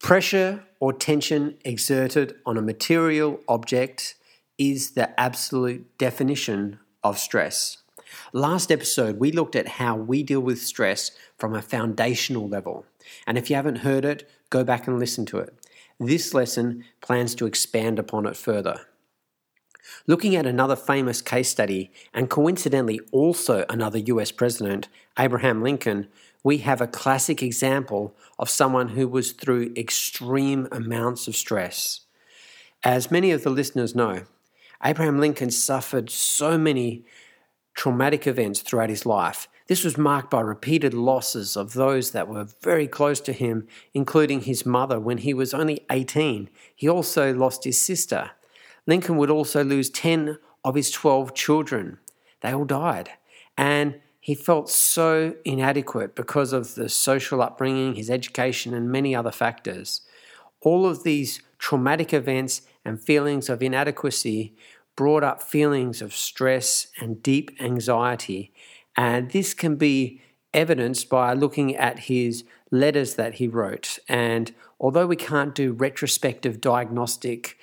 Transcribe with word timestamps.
Pressure 0.00 0.64
or 0.80 0.94
tension 0.94 1.58
exerted 1.62 2.34
on 2.46 2.56
a 2.56 2.62
material 2.62 3.38
object 3.46 4.14
is 4.56 4.92
the 4.92 5.18
absolute 5.20 5.98
definition 5.98 6.78
of 7.04 7.18
stress. 7.18 7.78
Last 8.32 8.72
episode, 8.72 9.20
we 9.20 9.30
looked 9.30 9.54
at 9.54 9.68
how 9.68 9.96
we 9.96 10.22
deal 10.22 10.40
with 10.40 10.60
stress 10.60 11.10
from 11.36 11.54
a 11.54 11.62
foundational 11.62 12.48
level. 12.48 12.86
And 13.26 13.36
if 13.36 13.50
you 13.50 13.56
haven't 13.56 13.76
heard 13.76 14.06
it, 14.06 14.28
go 14.48 14.64
back 14.64 14.88
and 14.88 14.98
listen 14.98 15.26
to 15.26 15.38
it. 15.38 15.54
This 16.00 16.32
lesson 16.32 16.84
plans 17.02 17.34
to 17.34 17.46
expand 17.46 17.98
upon 17.98 18.24
it 18.24 18.36
further. 18.36 18.80
Looking 20.06 20.34
at 20.34 20.46
another 20.46 20.76
famous 20.76 21.20
case 21.20 21.50
study, 21.50 21.92
and 22.14 22.30
coincidentally 22.30 23.00
also 23.12 23.66
another 23.68 23.98
US 23.98 24.32
president, 24.32 24.88
Abraham 25.18 25.62
Lincoln, 25.62 26.08
we 26.42 26.58
have 26.58 26.80
a 26.80 26.86
classic 26.86 27.42
example 27.42 28.16
of 28.38 28.48
someone 28.48 28.88
who 28.88 29.06
was 29.06 29.32
through 29.32 29.72
extreme 29.76 30.66
amounts 30.72 31.28
of 31.28 31.36
stress. 31.36 32.00
As 32.82 33.10
many 33.10 33.30
of 33.30 33.42
the 33.42 33.50
listeners 33.50 33.94
know, 33.94 34.22
Abraham 34.82 35.20
Lincoln 35.20 35.50
suffered 35.50 36.08
so 36.08 36.56
many 36.56 37.04
traumatic 37.74 38.26
events 38.26 38.60
throughout 38.60 38.88
his 38.88 39.04
life. 39.04 39.48
This 39.66 39.84
was 39.84 39.98
marked 39.98 40.30
by 40.30 40.40
repeated 40.40 40.94
losses 40.94 41.56
of 41.56 41.74
those 41.74 42.10
that 42.10 42.28
were 42.28 42.48
very 42.62 42.88
close 42.88 43.20
to 43.20 43.32
him, 43.32 43.68
including 43.94 44.40
his 44.40 44.66
mother 44.66 44.98
when 44.98 45.18
he 45.18 45.34
was 45.34 45.54
only 45.54 45.84
18. 45.90 46.48
He 46.74 46.88
also 46.88 47.32
lost 47.34 47.64
his 47.64 47.80
sister. 47.80 48.30
Lincoln 48.86 49.16
would 49.18 49.30
also 49.30 49.62
lose 49.62 49.90
10 49.90 50.38
of 50.64 50.74
his 50.74 50.90
12 50.90 51.34
children. 51.34 51.98
They 52.40 52.52
all 52.52 52.64
died. 52.64 53.10
And 53.56 54.00
he 54.20 54.34
felt 54.34 54.68
so 54.68 55.34
inadequate 55.44 56.14
because 56.14 56.52
of 56.52 56.74
the 56.74 56.88
social 56.88 57.40
upbringing, 57.40 57.94
his 57.94 58.10
education, 58.10 58.74
and 58.74 58.92
many 58.92 59.14
other 59.14 59.32
factors. 59.32 60.02
All 60.60 60.86
of 60.86 61.02
these 61.02 61.40
traumatic 61.58 62.12
events 62.12 62.62
and 62.84 63.02
feelings 63.02 63.48
of 63.48 63.62
inadequacy 63.62 64.54
brought 64.94 65.24
up 65.24 65.42
feelings 65.42 66.02
of 66.02 66.14
stress 66.14 66.88
and 67.00 67.22
deep 67.22 67.50
anxiety. 67.60 68.52
And 68.94 69.30
this 69.30 69.54
can 69.54 69.76
be 69.76 70.20
evidenced 70.52 71.08
by 71.08 71.32
looking 71.32 71.74
at 71.76 72.00
his 72.00 72.44
letters 72.70 73.14
that 73.14 73.34
he 73.34 73.48
wrote. 73.48 73.98
And 74.08 74.54
although 74.78 75.06
we 75.06 75.16
can't 75.16 75.54
do 75.54 75.72
retrospective 75.72 76.60
diagnostic 76.60 77.56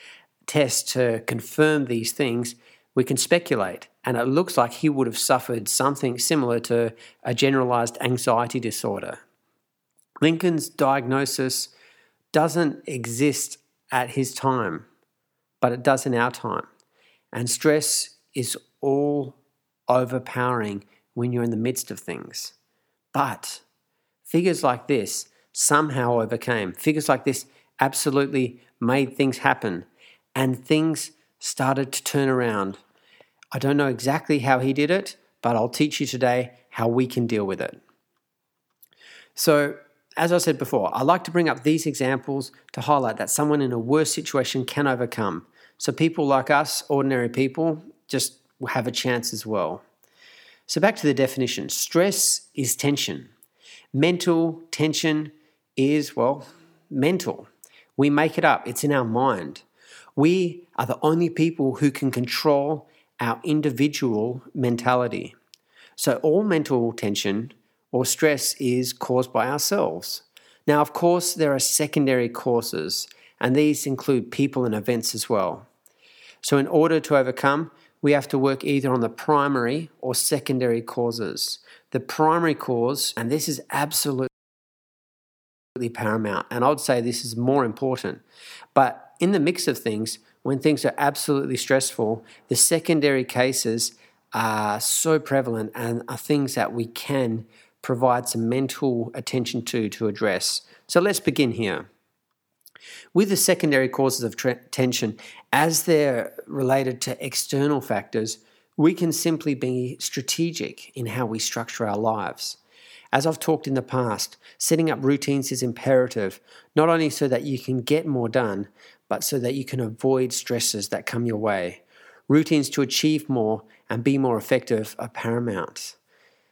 tests 0.48 0.94
to 0.94 1.20
confirm 1.28 1.86
these 1.86 2.12
things, 2.12 2.56
we 2.96 3.04
can 3.04 3.18
speculate. 3.18 3.88
And 4.08 4.16
it 4.16 4.24
looks 4.24 4.56
like 4.56 4.72
he 4.72 4.88
would 4.88 5.06
have 5.06 5.18
suffered 5.18 5.68
something 5.68 6.18
similar 6.18 6.62
to 6.62 6.94
a 7.24 7.34
generalized 7.34 7.98
anxiety 8.00 8.58
disorder. 8.58 9.20
Lincoln's 10.22 10.70
diagnosis 10.70 11.76
doesn't 12.32 12.88
exist 12.88 13.58
at 13.92 14.12
his 14.12 14.34
time, 14.34 14.86
but 15.60 15.74
it 15.74 15.84
does 15.84 16.06
in 16.06 16.16
our 16.16 16.32
time. 16.32 16.68
And 17.34 17.50
stress 17.50 18.16
is 18.34 18.58
all 18.80 19.36
overpowering 19.90 20.86
when 21.14 21.34
you're 21.34 21.44
in 21.44 21.52
the 21.52 21.58
midst 21.58 21.92
of 21.92 22.00
things. 22.00 22.54
But 23.14 23.60
figures 24.24 24.64
like 24.64 24.88
this 24.88 25.28
somehow 25.52 26.22
overcame. 26.22 26.72
Figures 26.72 27.10
like 27.10 27.26
this 27.26 27.46
absolutely 27.82 28.62
made 28.80 29.18
things 29.18 29.40
happen, 29.40 29.84
and 30.34 30.58
things 30.58 31.12
started 31.40 31.92
to 31.92 32.04
turn 32.06 32.30
around 32.30 32.78
I 33.52 33.60
don't 33.60 33.78
know 33.78 33.88
exactly 33.88 34.40
how 34.40 34.60
he 34.60 34.74
did 34.74 34.92
it, 34.92 35.16
but 35.42 35.56
I'll 35.56 35.70
teach 35.70 36.00
you 36.00 36.08
today 36.08 36.52
how 36.72 36.88
we 36.88 37.08
can 37.08 37.28
deal 37.28 37.46
with 37.46 37.62
it. 37.62 37.82
So, 39.34 39.78
as 40.18 40.34
I 40.34 40.40
said 40.40 40.58
before, 40.58 40.90
I 40.94 41.04
like 41.04 41.24
to 41.26 41.32
bring 41.32 41.48
up 41.48 41.64
these 41.64 41.86
examples 41.86 42.52
to 42.74 42.82
highlight 42.82 43.18
that 43.18 43.30
someone 43.30 43.62
in 43.62 43.72
a 43.72 43.80
worse 43.80 44.14
situation 44.14 44.66
can 44.66 44.88
overcome. 44.88 45.46
So, 45.78 45.92
people 45.92 46.26
like 46.26 46.50
us, 46.50 46.84
ordinary 46.90 47.30
people, 47.30 47.84
just 48.08 48.40
have 48.70 48.88
a 48.88 48.92
chance 48.92 49.32
as 49.32 49.46
well. 49.46 49.84
So, 50.66 50.82
back 50.82 50.96
to 50.98 51.08
the 51.08 51.14
definition 51.14 51.70
stress 51.70 52.48
is 52.56 52.76
tension. 52.76 53.30
Mental 53.94 54.62
tension 54.72 55.32
is, 55.76 56.16
well, 56.16 56.46
mental. 56.90 57.48
We 57.96 58.10
make 58.10 58.38
it 58.38 58.46
up, 58.46 58.68
it's 58.68 58.84
in 58.84 58.92
our 58.92 59.06
mind. 59.06 59.62
We 60.16 60.68
are 60.76 60.86
the 60.86 61.00
only 61.02 61.30
people 61.30 61.76
who 61.76 61.92
can 61.92 62.12
control 62.12 62.88
our 63.20 63.40
individual 63.44 64.42
mentality. 64.54 65.36
So, 65.96 66.18
all 66.18 66.44
mental 66.44 66.94
tension 66.94 67.54
or 67.92 68.06
stress 68.06 68.54
is 68.60 68.94
caused 68.94 69.34
by 69.34 69.48
ourselves. 69.48 70.24
Now, 70.68 70.82
of 70.82 70.94
course, 70.94 71.34
there 71.34 71.54
are 71.54 71.60
secondary 71.60 72.30
causes, 72.30 73.08
and 73.40 73.56
these 73.56 73.88
include 73.88 74.32
people 74.32 74.66
and 74.66 74.76
events 74.76 75.16
as 75.16 75.30
well. 75.30 75.68
So, 76.42 76.58
in 76.58 76.68
order 76.68 77.00
to 77.00 77.18
overcome, 77.18 77.72
we 78.02 78.12
have 78.12 78.28
to 78.30 78.38
work 78.38 78.64
either 78.64 78.92
on 78.92 79.02
the 79.02 79.10
primary 79.10 79.90
or 80.02 80.14
secondary 80.14 80.82
causes. 80.82 81.60
The 81.92 82.00
primary 82.00 82.54
cause, 82.54 83.14
and 83.18 83.32
this 83.32 83.50
is 83.50 83.62
absolutely 83.72 84.30
paramount, 85.94 86.46
and 86.52 86.64
I 86.64 86.70
would 86.70 86.80
say 86.80 87.02
this 87.02 87.26
is 87.26 87.36
more 87.36 87.66
important, 87.66 88.22
but 88.74 89.14
in 89.20 89.32
the 89.32 89.40
mix 89.40 89.68
of 89.68 89.80
things, 89.80 90.20
when 90.48 90.60
things 90.60 90.86
are 90.86 90.94
absolutely 90.98 91.58
stressful, 91.58 92.24
the 92.48 92.56
secondary 92.56 93.26
cases 93.26 93.96
are 94.32 94.80
so 94.80 95.20
prevalent 95.20 95.70
and 95.76 96.02
are 96.08 96.16
things 96.16 96.56
that 96.56 96.72
we 96.72 96.86
can 96.86 97.46
provide 97.82 98.30
some 98.30 98.48
mental 98.48 99.12
attention 99.14 99.62
to 99.62 99.90
to 99.90 100.08
address. 100.08 100.62
So 100.88 101.02
let's 101.02 101.20
begin 101.20 101.52
here. 101.52 101.90
With 103.14 103.28
the 103.28 103.36
secondary 103.36 103.90
causes 103.90 104.24
of 104.24 104.38
tension, 104.72 105.18
as 105.52 105.84
they're 105.84 106.32
related 106.48 107.02
to 107.02 107.26
external 107.26 107.82
factors, 107.82 108.38
we 108.78 108.94
can 108.94 109.12
simply 109.12 109.54
be 109.54 109.98
strategic 110.00 110.96
in 110.96 111.08
how 111.08 111.26
we 111.26 111.40
structure 111.40 111.86
our 111.86 111.98
lives. 111.98 112.56
As 113.12 113.26
I've 113.26 113.40
talked 113.40 113.68
in 113.68 113.74
the 113.74 113.82
past, 113.82 114.38
setting 114.58 114.90
up 114.90 115.00
routines 115.02 115.52
is 115.52 115.64
imperative, 115.64 116.40
not 116.74 116.88
only 116.88 117.10
so 117.10 117.28
that 117.28 117.44
you 117.44 117.60
can 117.60 117.82
get 117.82 118.06
more 118.06 118.30
done, 118.30 118.68
but 119.10 119.24
so 119.24 119.40
that 119.40 119.56
you 119.56 119.66
can 119.66 119.80
avoid 119.80 120.34
stresses 120.34 120.90
that 120.90 121.06
come 121.06 121.26
your 121.26 121.38
way. 121.38 121.82
Routines 122.28 122.70
to 122.72 122.82
achieve 122.82 123.30
more 123.30 123.64
and 123.90 124.04
be 124.04 124.18
more 124.18 124.38
effective 124.38 124.96
are 125.00 125.10
paramount. 125.10 125.96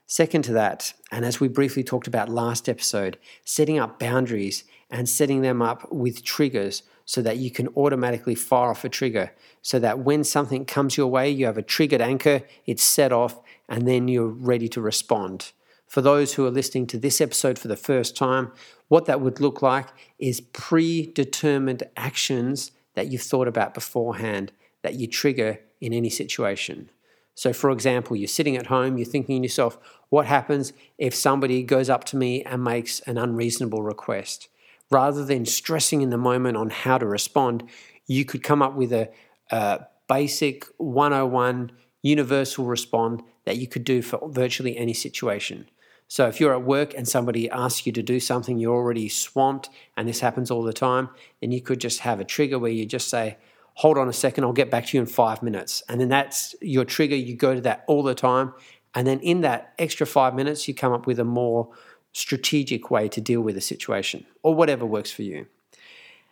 Second 0.07 0.43
to 0.43 0.53
that, 0.53 0.93
and 1.11 1.25
as 1.25 1.39
we 1.39 1.47
briefly 1.47 1.83
talked 1.83 2.07
about 2.07 2.29
last 2.29 2.69
episode, 2.69 3.17
setting 3.43 3.79
up 3.79 3.99
boundaries 3.99 4.63
and 4.89 5.09
setting 5.09 5.41
them 5.41 5.61
up 5.61 5.91
with 5.91 6.23
triggers 6.23 6.83
so 7.05 7.21
that 7.21 7.38
you 7.38 7.49
can 7.49 7.67
automatically 7.69 8.35
fire 8.35 8.69
off 8.69 8.83
a 8.83 8.89
trigger 8.89 9.31
so 9.61 9.79
that 9.79 9.99
when 9.99 10.23
something 10.23 10.63
comes 10.63 10.95
your 10.95 11.07
way, 11.07 11.29
you 11.29 11.45
have 11.45 11.57
a 11.57 11.63
triggered 11.63 12.01
anchor, 12.01 12.41
it's 12.66 12.83
set 12.83 13.11
off, 13.11 13.41
and 13.67 13.87
then 13.87 14.07
you're 14.07 14.27
ready 14.27 14.67
to 14.69 14.79
respond. 14.79 15.51
For 15.88 16.01
those 16.01 16.34
who 16.34 16.46
are 16.46 16.51
listening 16.51 16.88
to 16.88 16.97
this 16.97 17.22
episode 17.22 17.57
for 17.57 17.68
the 17.68 17.78
first 17.78 18.18
time, 18.18 18.51
what 18.88 19.06
that 19.06 19.22
would 19.22 19.40
look 19.40 19.62
like 19.62 19.88
is 20.19 20.41
predetermined 20.41 21.84
actions 21.96 22.72
that 22.96 23.08
you've 23.08 23.22
thought 23.22 23.47
about 23.47 23.73
beforehand 23.73 24.52
that 24.82 24.96
you 24.96 25.08
trigger 25.08 25.59
in 25.82 25.93
any 25.93 26.09
situation. 26.09 26.90
So, 27.34 27.52
for 27.52 27.70
example, 27.70 28.16
you're 28.16 28.28
sitting 28.28 28.55
at 28.55 28.67
home, 28.67 28.97
you're 28.97 29.05
thinking 29.05 29.41
to 29.41 29.46
yourself, 29.46 29.78
what 30.09 30.26
happens 30.26 30.72
if 30.97 31.14
somebody 31.14 31.64
goes 31.64 31.90
up 31.90 32.05
to 32.05 32.17
me 32.17 32.43
and 32.43 32.64
makes 32.64 33.02
an 33.02 33.17
unreasonable 33.17 33.84
request? 33.84 34.47
Rather 34.90 35.26
than 35.26 35.46
stressing 35.46 36.02
in 36.02 36.11
the 36.11 36.17
moment 36.17 36.55
on 36.55 36.70
how 36.70 36.97
to 36.97 37.05
respond, 37.05 37.64
you 38.08 38.23
could 38.23 38.43
come 38.43 38.61
up 38.61 38.76
with 38.76 38.93
a, 38.93 39.09
a 39.52 39.85
basic 40.08 40.66
101 40.78 41.72
universal 42.02 42.66
respond 42.66 43.23
that 43.46 43.58
you 43.58 43.67
could 43.67 43.84
do 43.84 44.02
for 44.02 44.29
virtually 44.29 44.78
any 44.78 44.93
situation. 44.93 45.67
So 46.07 46.28
if 46.28 46.40
you're 46.40 46.53
at 46.53 46.63
work 46.63 46.93
and 46.93 47.07
somebody 47.07 47.49
asks 47.49 47.85
you 47.85 47.91
to 47.93 48.03
do 48.03 48.19
something 48.19 48.57
you're 48.57 48.75
already 48.75 49.09
swamped, 49.09 49.69
and 49.97 50.07
this 50.07 50.19
happens 50.19 50.52
all 50.52 50.63
the 50.63 50.73
time, 50.73 51.09
then 51.41 51.52
you 51.52 51.61
could 51.61 51.81
just 51.81 52.02
have 52.02 52.19
a 52.19 52.23
trigger 52.23 52.59
where 52.59 52.72
you 52.72 52.85
just 52.85 53.09
say, 53.09 53.37
hold 53.73 53.97
on 53.97 54.07
a 54.07 54.13
second, 54.13 54.43
I'll 54.43 54.53
get 54.53 54.72
back 54.72 54.85
to 54.87 54.97
you 54.97 55.02
in 55.02 55.07
five 55.07 55.41
minutes. 55.41 55.84
And 55.90 55.99
then 55.99 56.09
that's 56.09 56.55
your 56.61 56.85
trigger. 56.85 57.16
You 57.16 57.35
go 57.35 57.55
to 57.55 57.61
that 57.61 57.84
all 57.87 58.03
the 58.03 58.16
time. 58.16 58.53
And 58.93 59.05
then 59.05 59.19
in 59.19 59.41
that 59.41 59.73
extra 59.78 60.05
five 60.05 60.34
minutes, 60.34 60.67
you 60.67 60.73
come 60.73 60.93
up 60.93 61.05
with 61.05 61.19
a 61.19 61.25
more 61.25 61.69
strategic 62.13 62.90
way 62.90 63.09
to 63.09 63.19
deal 63.19 63.41
with 63.41 63.57
a 63.57 63.61
situation 63.61 64.25
or 64.41 64.55
whatever 64.55 64.85
works 64.85 65.11
for 65.11 65.23
you. 65.23 65.47